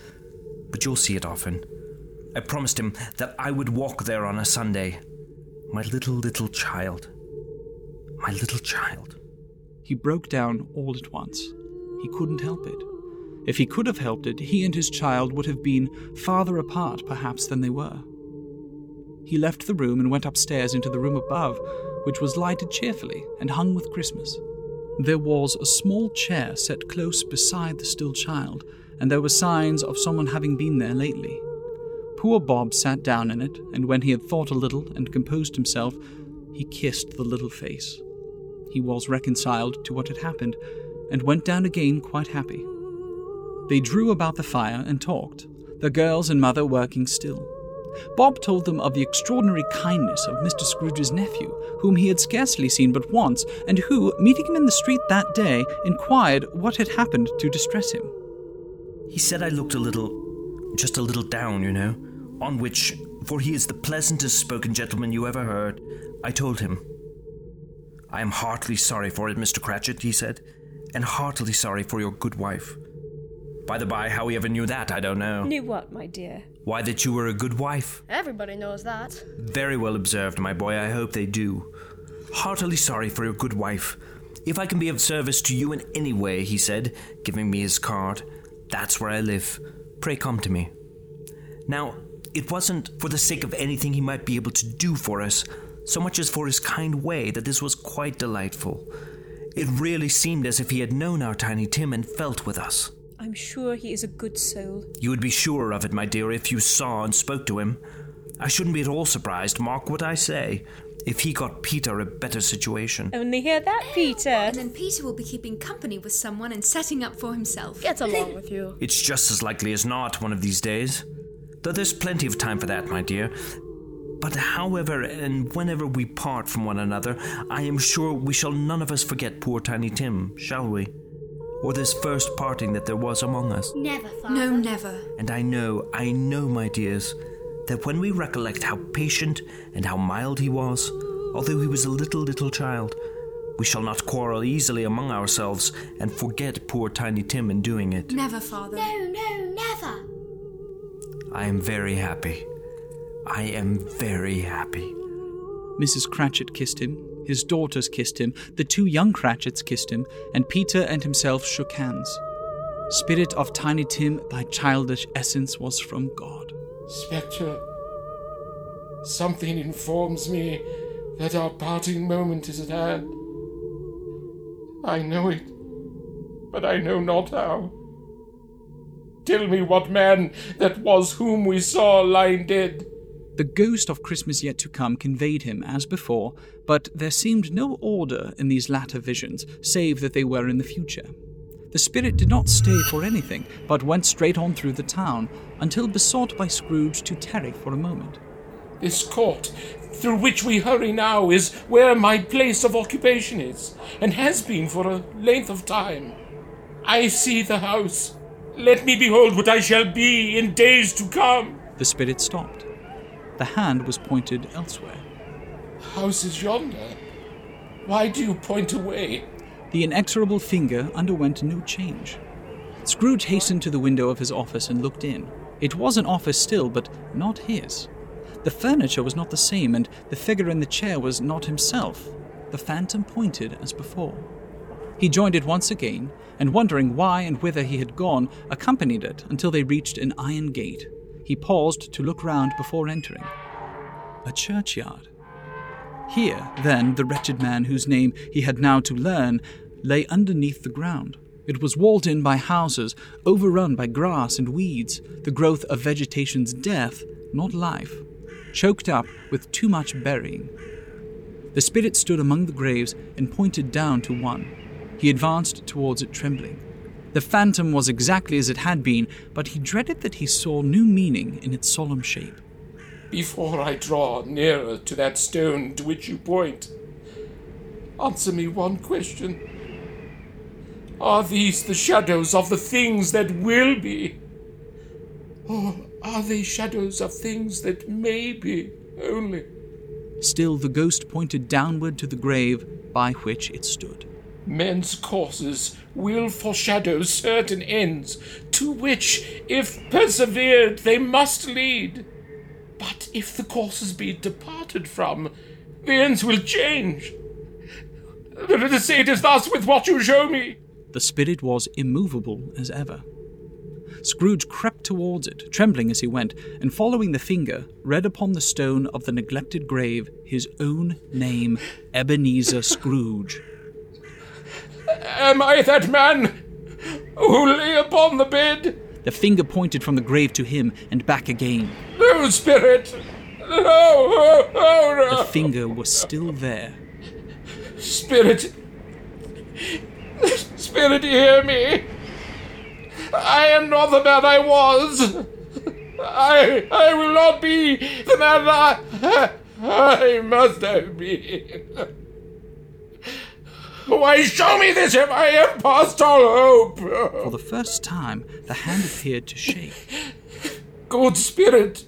But 0.72 0.84
you'll 0.84 0.96
see 0.96 1.16
it 1.16 1.26
often. 1.26 1.64
I 2.36 2.40
promised 2.40 2.80
him 2.80 2.94
that 3.18 3.36
I 3.40 3.52
would 3.52 3.70
walk 3.70 4.04
there 4.04 4.26
on 4.26 4.40
a 4.40 4.46
Sunday. 4.46 5.00
My 5.72 5.84
little, 5.84 6.16
little 6.16 6.48
child. 6.48 7.10
My 8.18 8.32
little 8.32 8.60
child. 8.60 9.20
He 9.86 9.94
broke 9.94 10.30
down 10.30 10.68
all 10.74 10.98
at 10.98 11.14
once. 11.14 11.54
He 12.02 12.10
couldn't 12.10 12.42
help 12.42 12.66
it. 12.66 12.82
If 13.46 13.58
he 13.58 13.68
could 13.68 13.86
have 13.86 14.00
helped 14.00 14.26
it, 14.26 14.40
he 14.40 14.66
and 14.66 14.74
his 14.74 14.90
child 14.90 15.32
would 15.34 15.46
have 15.46 15.62
been 15.62 16.16
farther 16.16 16.58
apart, 16.58 17.06
perhaps, 17.06 17.46
than 17.46 17.62
they 17.62 17.70
were. 17.70 18.00
He 19.26 19.38
left 19.38 19.68
the 19.68 19.76
room 19.76 20.00
and 20.00 20.10
went 20.10 20.26
upstairs 20.26 20.74
into 20.74 20.90
the 20.90 20.98
room 20.98 21.16
above, 21.16 21.60
which 22.04 22.20
was 22.20 22.36
lighted 22.36 22.72
cheerfully 22.72 23.24
and 23.40 23.52
hung 23.52 23.76
with 23.76 23.92
Christmas. 23.92 24.36
There 24.98 25.20
was 25.20 25.56
a 25.56 25.68
small 25.68 26.10
chair 26.10 26.56
set 26.56 26.90
close 26.90 27.24
beside 27.24 27.78
the 27.78 27.86
still 27.86 28.14
child, 28.14 28.64
and 29.00 29.12
there 29.12 29.22
were 29.22 29.30
signs 29.30 29.84
of 29.84 30.00
someone 30.00 30.28
having 30.28 30.58
been 30.58 30.80
there 30.80 30.96
lately. 30.96 31.40
Poor 32.18 32.40
Bob 32.40 32.74
sat 32.74 33.04
down 33.04 33.30
in 33.30 33.40
it, 33.40 33.60
and 33.72 33.86
when 33.86 34.02
he 34.02 34.10
had 34.10 34.24
thought 34.24 34.50
a 34.50 34.56
little 34.56 34.92
and 34.96 35.14
composed 35.14 35.56
himself, 35.56 35.94
he 36.56 36.64
kissed 36.64 37.12
the 37.12 37.24
little 37.24 37.52
face. 37.52 38.02
He 38.70 38.82
was 38.82 39.10
reconciled 39.10 39.84
to 39.86 39.94
what 39.94 40.08
had 40.08 40.18
happened, 40.18 40.56
and 41.12 41.22
went 41.22 41.46
down 41.46 41.66
again 41.66 42.02
quite 42.02 42.28
happy. 42.28 42.66
They 43.70 43.80
drew 43.80 44.12
about 44.12 44.36
the 44.36 44.44
fire 44.44 44.84
and 44.86 45.02
talked, 45.02 45.48
the 45.80 45.90
girls 45.90 46.30
and 46.30 46.40
mother 46.40 46.66
working 46.66 47.08
still. 47.08 47.48
Bob 48.18 48.42
told 48.42 48.66
them 48.66 48.80
of 48.80 48.94
the 48.94 49.02
extraordinary 49.02 49.64
kindness 49.72 50.26
of 50.28 50.36
Mr. 50.38 50.62
Scrooge's 50.62 51.12
nephew, 51.12 51.50
whom 51.80 51.96
he 51.96 52.08
had 52.08 52.20
scarcely 52.20 52.70
seen 52.70 52.92
but 52.92 53.12
once, 53.12 53.46
and 53.68 53.80
who, 53.80 54.14
meeting 54.20 54.46
him 54.46 54.56
in 54.56 54.66
the 54.66 54.72
street 54.72 55.00
that 55.10 55.34
day, 55.34 55.66
inquired 55.86 56.46
what 56.54 56.76
had 56.76 56.90
happened 56.90 57.30
to 57.40 57.50
distress 57.50 57.92
him. 57.92 58.04
He 59.10 59.20
said 59.20 59.42
I 59.42 59.50
looked 59.50 59.76
a 59.76 59.80
little, 59.80 60.74
just 60.76 60.98
a 60.98 61.02
little 61.02 61.24
down, 61.24 61.64
you 61.64 61.72
know. 61.72 61.96
On 62.42 62.58
which, 62.58 62.98
for 63.24 63.40
he 63.40 63.54
is 63.54 63.68
the 63.68 63.74
pleasantest 63.74 64.38
spoken 64.40 64.74
gentleman 64.74 65.12
you 65.12 65.26
ever 65.28 65.44
heard, 65.44 65.82
I 66.24 66.32
told 66.32 66.60
him. 66.60 66.80
I 68.16 68.22
am 68.22 68.32
heartily 68.32 68.78
sorry 68.78 69.10
for 69.10 69.28
it, 69.28 69.36
Mr. 69.36 69.62
Cratchit, 69.62 70.02
he 70.02 70.14
said, 70.14 70.40
and 70.94 71.04
heartily 71.04 71.52
sorry 71.52 71.84
for 71.84 72.00
your 72.00 72.12
good 72.12 72.36
wife. 72.36 72.78
By 73.68 73.78
the 73.78 73.86
by, 73.86 74.08
how 74.08 74.30
he 74.30 74.38
ever 74.38 74.48
knew 74.48 74.66
that, 74.68 74.90
I 74.90 75.02
don't 75.02 75.20
know. 75.20 75.44
Knew 75.44 75.64
what, 75.64 75.92
my 75.92 76.06
dear? 76.06 76.42
Why, 76.64 76.82
that 76.84 77.04
you 77.04 77.12
were 77.12 77.28
a 77.28 77.34
good 77.34 77.60
wife. 77.60 78.04
Everybody 78.08 78.56
knows 78.56 78.84
that. 78.86 79.22
Very 79.38 79.76
well 79.76 79.98
observed, 79.98 80.40
my 80.40 80.54
boy. 80.54 80.80
I 80.80 80.92
hope 80.92 81.12
they 81.12 81.26
do. 81.26 81.74
Heartily 82.34 82.78
sorry 82.78 83.10
for 83.10 83.26
your 83.26 83.34
good 83.34 83.52
wife. 83.52 83.98
If 84.46 84.60
I 84.60 84.66
can 84.66 84.80
be 84.80 84.88
of 84.88 85.02
service 85.02 85.42
to 85.42 85.56
you 85.56 85.74
in 85.74 85.84
any 85.94 86.14
way, 86.14 86.46
he 86.46 86.58
said, 86.58 86.96
giving 87.26 87.52
me 87.52 87.60
his 87.60 87.80
card, 87.80 88.22
that's 88.70 89.02
where 89.02 89.10
I 89.10 89.20
live. 89.20 89.60
Pray 90.00 90.16
come 90.16 90.40
to 90.40 90.50
me. 90.50 90.72
Now, 91.68 91.96
it 92.34 92.50
wasn't 92.50 92.92
for 93.02 93.10
the 93.10 93.18
sake 93.18 93.44
of 93.44 93.54
anything 93.56 93.92
he 93.92 94.00
might 94.00 94.26
be 94.26 94.38
able 94.38 94.52
to 94.52 94.66
do 94.66 94.96
for 94.96 95.22
us, 95.22 95.44
so 95.86 96.02
much 96.02 96.20
as 96.20 96.30
for 96.30 96.46
his 96.46 96.60
kind 96.60 97.04
way 97.04 97.32
that 97.32 97.46
this 97.46 97.62
was 97.62 97.76
quite 97.76 98.18
delightful. 98.18 98.86
It 99.56 99.68
really 99.72 100.10
seemed 100.10 100.46
as 100.46 100.60
if 100.60 100.70
he 100.70 100.82
had 100.82 100.92
known 100.92 101.22
our 101.22 101.36
Tiny 101.36 101.66
Tim 101.66 101.94
and 101.94 102.06
felt 102.06 102.46
with 102.46 102.58
us. 102.58 102.92
I'm 103.20 103.34
sure 103.34 103.76
he 103.76 103.94
is 103.94 104.04
a 104.04 104.08
good 104.08 104.38
soul. 104.38 104.84
You 105.00 105.10
would 105.10 105.22
be 105.22 105.30
sure 105.30 105.72
of 105.72 105.86
it, 105.86 105.94
my 105.94 106.06
dear, 106.06 106.32
if 106.32 106.52
you 106.52 106.60
saw 106.60 107.04
and 107.04 107.16
spoke 107.16 107.46
to 107.48 107.60
him. 107.60 107.78
I 108.40 108.50
shouldn't 108.50 108.74
be 108.74 108.82
at 108.82 108.88
all 108.88 109.06
surprised, 109.06 109.60
mark 109.60 109.90
what 109.90 110.04
I 110.04 110.16
say, 110.16 110.66
if 111.06 111.22
he 111.22 111.32
got 111.32 111.64
Peter 111.64 112.02
a 112.02 112.06
better 112.06 112.42
situation. 112.42 113.12
Only 113.14 113.40
hear 113.40 113.62
that, 113.62 113.84
Peter. 113.94 114.30
And 114.30 114.56
then 114.56 114.70
Peter 114.72 115.04
will 115.04 115.14
be 115.14 115.24
keeping 115.24 115.58
company 115.58 115.98
with 115.98 116.12
someone 116.12 116.52
and 116.52 116.64
setting 116.64 117.04
up 117.04 117.16
for 117.16 117.34
himself. 117.34 117.82
Get 117.82 118.02
along 118.02 118.34
with 118.34 118.52
you. 118.52 118.76
It's 118.82 119.02
just 119.02 119.32
as 119.32 119.42
likely 119.42 119.72
as 119.72 119.86
not 119.86 120.22
one 120.22 120.34
of 120.34 120.42
these 120.42 120.60
days. 120.60 121.06
Though 121.62 121.72
there's 121.72 121.94
plenty 121.94 122.28
of 122.28 122.38
time 122.38 122.60
for 122.60 122.66
that, 122.66 122.88
my 122.88 123.02
dear. 123.02 123.34
But 124.22 124.36
however 124.36 125.02
and 125.02 125.54
whenever 125.54 125.86
we 125.86 126.06
part 126.06 126.48
from 126.48 126.66
one 126.66 126.80
another, 126.80 127.18
I 127.50 127.62
am 127.64 127.78
sure 127.78 128.14
we 128.14 128.34
shall 128.34 128.52
none 128.52 128.82
of 128.82 128.92
us 128.92 129.04
forget 129.04 129.42
poor 129.42 129.60
Tiny 129.60 129.90
Tim, 129.90 130.38
shall 130.38 130.68
we? 130.68 130.88
Or 131.64 131.74
this 131.74 131.94
first 131.94 132.36
parting 132.38 132.74
that 132.74 132.86
there 132.86 132.96
was 132.96 133.24
among 133.24 133.52
us. 133.52 133.72
Never, 133.76 134.08
Father. 134.08 134.36
No, 134.36 134.56
never. 134.56 135.00
And 135.18 135.32
I 135.32 135.42
know, 135.42 135.90
I 135.94 136.12
know, 136.12 136.48
my 136.48 136.68
dears, 136.70 137.14
that 137.68 137.86
when 137.86 138.00
we 138.00 138.12
recollect 138.12 138.64
how 138.64 138.78
patient 138.94 139.42
and 139.74 139.86
how 139.86 139.98
mild 139.98 140.40
he 140.40 140.50
was, 140.50 140.92
although 141.34 141.60
he 141.60 141.68
was 141.68 141.86
a 141.86 141.90
little, 141.90 142.22
little 142.22 142.52
child, 142.52 142.96
we 143.58 143.66
shall 143.66 143.82
not 143.82 144.06
quarrel 144.06 144.44
easily 144.44 144.84
among 144.84 145.12
ourselves 145.12 145.72
and 146.00 146.12
forget 146.12 146.68
poor 146.68 146.90
Tiny 146.90 147.24
Tim 147.24 147.50
in 147.50 147.62
doing 147.62 147.94
it. 147.94 148.12
Never, 148.12 148.40
Father. 148.40 148.78
No, 148.78 149.12
no, 149.12 149.54
never. 149.54 150.06
I 151.32 151.46
am 151.46 151.60
very 151.62 151.96
happy. 151.96 152.46
I 153.28 153.44
am 153.44 153.80
very 153.80 154.42
happy. 154.42 154.94
Mrs. 155.80 156.10
Cratchit 156.10 156.54
kissed 156.54 156.80
him, 156.80 156.98
his 157.26 157.44
daughters 157.44 157.90
kissed 157.90 158.20
him, 158.20 158.34
the 158.56 158.64
two 158.64 158.86
young 158.86 159.12
Cratchits 159.12 159.62
kissed 159.62 159.92
him, 159.92 160.06
and 160.34 160.48
Peter 160.48 160.82
and 160.84 161.04
himself 161.04 161.46
shook 161.46 161.72
hands. 161.72 162.20
Spirit 162.90 163.34
of 163.34 163.52
Tiny 163.52 163.84
Tim, 163.84 164.22
thy 164.30 164.44
childish 164.44 165.08
essence 165.16 165.60
was 165.60 165.80
from 165.80 166.14
God. 166.16 166.54
Spectre, 166.88 167.60
something 169.04 169.58
informs 169.58 170.30
me 170.30 170.62
that 171.18 171.34
our 171.36 171.50
parting 171.50 172.08
moment 172.08 172.48
is 172.48 172.60
at 172.60 172.70
hand. 172.70 173.10
I 174.84 175.02
know 175.02 175.30
it, 175.30 175.44
but 176.52 176.64
I 176.64 176.78
know 176.78 177.00
not 177.00 177.32
how. 177.32 177.72
Tell 179.26 179.48
me 179.48 179.64
what 179.64 179.90
man 179.90 180.32
that 180.60 180.78
was 180.78 181.14
whom 181.14 181.46
we 181.46 181.60
saw 181.60 182.02
lying 182.02 182.46
dead. 182.46 182.86
The 183.36 183.44
ghost 183.44 183.90
of 183.90 184.02
Christmas 184.02 184.44
yet 184.44 184.58
to 184.60 184.70
come 184.70 184.96
conveyed 184.96 185.44
him 185.44 185.62
as 185.64 185.86
before, 185.86 186.34
but 186.66 186.88
there 186.96 187.12
seemed 187.12 187.52
no 187.52 187.78
order 187.82 188.34
in 188.38 188.48
these 188.48 188.70
latter 188.70 189.00
visions, 189.00 189.46
save 189.62 190.00
that 190.00 190.14
they 190.14 190.24
were 190.24 190.48
in 190.48 190.58
the 190.58 190.64
future. 190.64 191.06
The 191.72 191.80
spirit 191.80 192.16
did 192.16 192.30
not 192.30 192.48
stay 192.48 192.80
for 192.90 193.04
anything, 193.04 193.46
but 193.68 193.84
went 193.84 194.06
straight 194.06 194.38
on 194.38 194.54
through 194.54 194.72
the 194.74 194.84
town, 194.84 195.28
until 195.60 195.88
besought 195.88 196.38
by 196.38 196.48
Scrooge 196.48 197.02
to 197.02 197.16
tarry 197.16 197.52
for 197.52 197.74
a 197.74 197.78
moment. 197.78 198.20
This 198.80 199.04
court 199.04 199.52
through 199.92 200.18
which 200.18 200.44
we 200.44 200.60
hurry 200.60 200.92
now 200.92 201.30
is 201.30 201.54
where 201.68 201.96
my 201.96 202.18
place 202.18 202.64
of 202.64 202.76
occupation 202.76 203.42
is, 203.42 203.76
and 204.00 204.14
has 204.14 204.42
been 204.42 204.70
for 204.70 204.88
a 204.88 205.04
length 205.18 205.50
of 205.50 205.66
time. 205.66 206.14
I 206.86 207.08
see 207.08 207.42
the 207.42 207.60
house. 207.60 208.16
Let 208.58 208.86
me 208.86 208.98
behold 208.98 209.36
what 209.36 209.50
I 209.50 209.60
shall 209.60 209.92
be 209.92 210.38
in 210.38 210.54
days 210.54 210.94
to 210.94 211.08
come. 211.10 211.60
The 211.78 211.86
spirit 211.86 212.22
stopped. 212.22 212.65
The 213.38 213.46
hand 213.46 213.86
was 213.86 213.98
pointed 213.98 214.50
elsewhere. 214.54 214.98
House 215.94 216.24
is 216.24 216.42
yonder. 216.42 216.96
Why 217.86 218.08
do 218.08 218.24
you 218.24 218.36
point 218.36 218.74
away? 218.74 219.26
The 219.72 219.84
inexorable 219.84 220.40
finger 220.40 220.90
underwent 220.96 221.44
no 221.44 221.60
change. 221.62 222.18
Scrooge 222.86 223.26
hastened 223.26 223.62
to 223.64 223.70
the 223.70 223.80
window 223.80 224.10
of 224.10 224.20
his 224.20 224.32
office 224.32 224.70
and 224.70 224.82
looked 224.82 225.04
in. 225.04 225.30
It 225.60 225.76
was 225.76 225.98
an 225.98 226.06
office 226.06 226.40
still, 226.40 226.70
but 226.70 226.90
not 227.14 227.40
his. 227.40 227.88
The 228.44 228.52
furniture 228.52 229.04
was 229.04 229.16
not 229.16 229.32
the 229.32 229.38
same, 229.38 229.76
and 229.76 229.90
the 230.10 230.16
figure 230.16 230.50
in 230.50 230.60
the 230.60 230.66
chair 230.66 231.00
was 231.00 231.20
not 231.20 231.46
himself. 231.46 232.08
The 232.52 232.58
phantom 232.58 233.04
pointed 233.04 233.58
as 233.62 233.74
before. 233.74 234.16
He 234.98 235.10
joined 235.10 235.36
it 235.36 235.46
once 235.46 235.72
again, 235.72 236.12
and 236.40 236.54
wondering 236.54 236.96
why 236.96 237.22
and 237.22 237.42
whither 237.42 237.64
he 237.64 237.78
had 237.78 237.96
gone, 237.96 238.30
accompanied 238.50 239.04
it 239.04 239.26
until 239.30 239.52
they 239.52 239.64
reached 239.64 239.98
an 239.98 240.14
iron 240.18 240.52
gate. 240.52 240.88
He 241.26 241.36
paused 241.36 241.92
to 241.92 242.04
look 242.04 242.24
round 242.24 242.54
before 242.56 242.88
entering. 242.88 243.24
A 244.26 244.32
churchyard. 244.32 245.10
Here, 246.12 246.52
then, 246.64 246.96
the 246.96 247.04
wretched 247.04 247.42
man 247.42 247.66
whose 247.66 247.88
name 247.88 248.14
he 248.32 248.42
had 248.42 248.60
now 248.60 248.80
to 248.82 248.94
learn 248.94 249.42
lay 249.84 250.06
underneath 250.06 250.62
the 250.62 250.70
ground. 250.70 251.18
It 251.48 251.62
was 251.62 251.76
walled 251.76 252.06
in 252.06 252.22
by 252.22 252.38
houses, 252.38 252.96
overrun 253.26 253.76
by 253.76 253.88
grass 253.88 254.38
and 254.38 254.50
weeds, 254.50 255.02
the 255.24 255.32
growth 255.32 255.64
of 255.66 255.82
vegetation's 255.82 256.54
death, 256.54 257.04
not 257.34 257.56
life, 257.56 257.94
choked 258.54 258.88
up 258.88 259.08
with 259.32 259.52
too 259.52 259.68
much 259.68 260.02
burying. 260.04 260.50
The 261.54 261.62
spirit 261.62 261.96
stood 261.96 262.20
among 262.20 262.46
the 262.46 262.52
graves 262.52 262.94
and 263.18 263.32
pointed 263.32 263.72
down 263.72 264.02
to 264.04 264.22
one. 264.22 264.96
He 265.00 265.10
advanced 265.10 265.66
towards 265.66 266.04
it 266.04 266.12
trembling. 266.12 266.62
The 267.16 267.22
phantom 267.22 267.72
was 267.72 267.88
exactly 267.88 268.38
as 268.38 268.50
it 268.50 268.58
had 268.58 268.84
been, 268.84 269.08
but 269.34 269.48
he 269.48 269.60
dreaded 269.60 270.02
that 270.02 270.16
he 270.16 270.26
saw 270.26 270.62
new 270.62 270.84
meaning 270.84 271.40
in 271.42 271.54
its 271.54 271.70
solemn 271.70 272.02
shape. 272.02 272.42
Before 273.10 273.62
I 273.62 273.76
draw 273.76 274.24
nearer 274.26 274.78
to 274.80 274.96
that 274.96 275.18
stone 275.18 275.76
to 275.76 275.86
which 275.86 276.10
you 276.10 276.18
point, 276.18 276.70
answer 277.98 278.34
me 278.34 278.50
one 278.50 278.76
question. 278.80 279.40
Are 281.00 281.24
these 281.24 281.64
the 281.64 281.74
shadows 281.74 282.36
of 282.36 282.50
the 282.50 282.58
things 282.58 283.14
that 283.14 283.32
will 283.32 283.80
be? 283.80 284.20
Or 285.48 285.74
are 286.02 286.22
they 286.22 286.44
shadows 286.44 287.00
of 287.00 287.14
things 287.14 287.62
that 287.62 287.88
may 287.88 288.34
be 288.34 288.72
only? 289.02 289.46
Still, 290.20 290.58
the 290.58 290.68
ghost 290.68 291.08
pointed 291.08 291.48
downward 291.48 291.98
to 292.00 292.08
the 292.08 292.18
grave 292.18 292.92
by 292.92 293.14
which 293.14 293.52
it 293.52 293.64
stood. 293.64 294.06
Men's 294.46 294.96
courses 294.96 295.78
will 295.94 296.30
foreshadow 296.30 297.02
certain 297.02 297.62
ends, 297.62 298.18
to 298.52 298.72
which, 298.72 299.42
if 299.48 299.90
persevered, 299.90 300.80
they 300.80 300.98
must 300.98 301.48
lead. 301.48 302.06
But 302.78 303.10
if 303.14 303.36
the 303.38 303.44
courses 303.44 303.94
be 303.94 304.14
departed 304.14 304.88
from, 304.88 305.32
the 305.84 305.94
ends 305.94 306.24
will 306.24 306.40
change. 306.40 307.14
Let 308.50 308.74
us 308.74 308.86
say 308.86 309.00
it 309.00 309.10
is 309.10 309.22
thus 309.22 309.50
with 309.50 309.66
what 309.66 309.88
you 309.88 310.02
show 310.02 310.28
me. 310.28 310.58
The 310.92 311.00
spirit 311.00 311.42
was 311.42 311.68
immovable 311.76 312.42
as 312.58 312.70
ever. 312.70 313.04
Scrooge 314.02 314.48
crept 314.48 314.84
towards 314.84 315.26
it, 315.26 315.52
trembling 315.52 315.90
as 315.90 316.02
he 316.02 316.08
went, 316.08 316.36
and 316.62 316.72
following 316.74 317.12
the 317.12 317.20
finger, 317.20 317.66
read 317.84 318.06
upon 318.06 318.34
the 318.34 318.42
stone 318.42 318.88
of 318.88 319.06
the 319.06 319.12
neglected 319.12 319.68
grave 319.68 320.10
his 320.26 320.48
own 320.60 321.00
name, 321.12 321.58
Ebenezer 321.94 322.62
Scrooge. 322.62 323.42
Am 324.88 325.42
I 325.42 325.62
that 325.62 325.90
man 325.90 326.44
who 327.18 327.58
lay 327.58 327.78
upon 327.78 328.18
the 328.18 328.26
bed? 328.26 328.82
The 329.04 329.12
finger 329.12 329.44
pointed 329.44 329.84
from 329.84 329.96
the 329.96 330.02
grave 330.02 330.34
to 330.34 330.44
him 330.44 330.74
and 330.92 331.06
back 331.06 331.30
again. 331.30 331.72
No, 331.98 332.30
spirit! 332.30 332.96
No, 333.40 333.48
oh, 333.50 334.52
oh, 334.56 335.10
no! 335.12 335.18
The 335.18 335.26
finger 335.26 335.68
was 335.68 335.92
still 335.92 336.32
there. 336.32 336.74
Spirit! 337.78 338.54
Spirit, 340.56 341.04
hear 341.04 341.44
me! 341.44 341.86
I 343.14 343.48
am 343.48 343.70
not 343.70 343.92
the 343.92 344.04
man 344.04 344.26
I 344.26 344.40
was! 344.40 345.26
I, 346.00 346.68
I 346.72 346.94
will 346.94 347.14
not 347.14 347.42
be 347.42 347.76
the 347.76 348.18
man 348.18 348.48
I, 348.50 349.32
I 349.62 350.22
must 350.22 350.62
have 350.62 350.98
been. 350.98 352.05
Why 353.88 354.24
show 354.24 354.58
me 354.58 354.72
this 354.72 354.96
if 354.96 355.10
I 355.12 355.28
am 355.28 355.60
past 355.60 356.02
all 356.02 356.22
hope? 356.22 356.80
For 356.80 357.30
the 357.30 357.38
first 357.38 357.84
time, 357.84 358.26
the 358.48 358.54
hand 358.54 358.84
appeared 358.84 359.28
to 359.28 359.36
shake. 359.36 359.74
Good 360.90 361.18
spirit, 361.18 361.86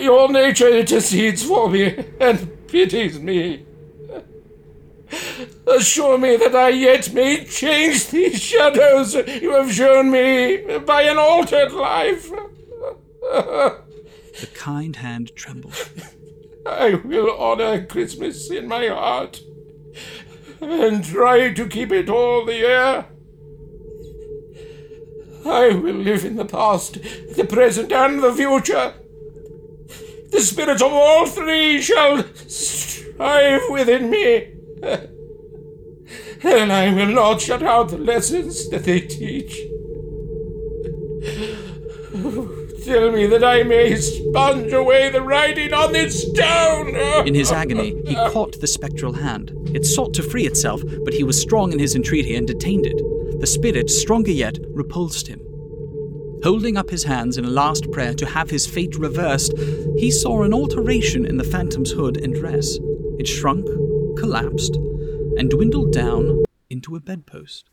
your 0.00 0.30
nature 0.30 0.68
intercedes 0.68 1.42
for 1.42 1.68
me 1.68 2.04
and 2.20 2.66
pities 2.68 3.18
me. 3.18 3.66
Assure 5.66 6.18
me 6.18 6.36
that 6.36 6.54
I 6.54 6.68
yet 6.70 7.12
may 7.12 7.44
change 7.44 8.08
these 8.08 8.40
shadows 8.40 9.14
you 9.14 9.52
have 9.52 9.72
shown 9.72 10.10
me 10.10 10.78
by 10.78 11.02
an 11.02 11.18
altered 11.18 11.72
life. 11.72 12.30
The 13.20 14.46
kind 14.54 14.96
hand 14.96 15.34
trembled. 15.34 15.90
I 16.66 16.94
will 16.94 17.30
honor 17.36 17.84
Christmas 17.86 18.50
in 18.50 18.68
my 18.68 18.88
heart 18.88 19.40
and 20.60 21.04
try 21.04 21.52
to 21.52 21.66
keep 21.66 21.92
it 21.92 22.08
all 22.08 22.44
the 22.44 22.54
year. 22.54 23.06
I 25.46 25.68
will 25.68 25.94
live 25.94 26.24
in 26.24 26.36
the 26.36 26.44
past, 26.44 26.98
the 27.34 27.46
present, 27.48 27.92
and 27.92 28.22
the 28.22 28.32
future. 28.32 28.94
The 30.30 30.40
spirits 30.40 30.82
of 30.82 30.92
all 30.92 31.26
three 31.26 31.80
shall 31.80 32.24
strive 32.34 33.62
within 33.70 34.10
me. 34.10 34.54
And 36.40 36.72
I 36.72 36.94
will 36.94 37.12
not 37.12 37.40
shut 37.40 37.64
out 37.64 37.88
the 37.88 37.98
lessons 37.98 38.68
that 38.68 38.84
they 38.84 39.00
teach. 39.00 39.58
Tell 42.84 43.10
me 43.10 43.26
that 43.26 43.42
I 43.42 43.64
may 43.64 43.96
sponge 43.96 44.72
away 44.72 45.10
the 45.10 45.20
writing 45.20 45.74
on 45.74 45.92
this 45.92 46.22
stone. 46.22 46.94
In 47.26 47.34
his 47.34 47.50
agony, 47.50 48.00
he 48.06 48.14
caught 48.14 48.60
the 48.60 48.68
spectral 48.68 49.14
hand. 49.14 49.52
It 49.74 49.86
sought 49.86 50.14
to 50.14 50.22
free 50.22 50.46
itself, 50.46 50.82
but 51.04 51.14
he 51.14 51.24
was 51.24 51.40
strong 51.40 51.72
in 51.72 51.78
his 51.78 51.94
entreaty 51.94 52.34
and 52.34 52.46
detained 52.46 52.86
it. 52.86 53.40
The 53.40 53.46
spirit, 53.46 53.90
stronger 53.90 54.30
yet, 54.30 54.58
repulsed 54.70 55.28
him. 55.28 55.40
Holding 56.42 56.76
up 56.76 56.90
his 56.90 57.04
hands 57.04 57.36
in 57.36 57.44
a 57.44 57.50
last 57.50 57.90
prayer 57.90 58.14
to 58.14 58.26
have 58.26 58.50
his 58.50 58.66
fate 58.66 58.96
reversed, 58.96 59.54
he 59.96 60.10
saw 60.10 60.42
an 60.42 60.54
alteration 60.54 61.26
in 61.26 61.36
the 61.36 61.44
phantom's 61.44 61.90
hood 61.90 62.16
and 62.16 62.34
dress. 62.34 62.78
It 63.18 63.26
shrunk, 63.26 63.66
collapsed, 64.16 64.76
and 65.36 65.50
dwindled 65.50 65.92
down 65.92 66.44
into 66.70 66.96
a 66.96 67.00
bedpost. 67.00 67.68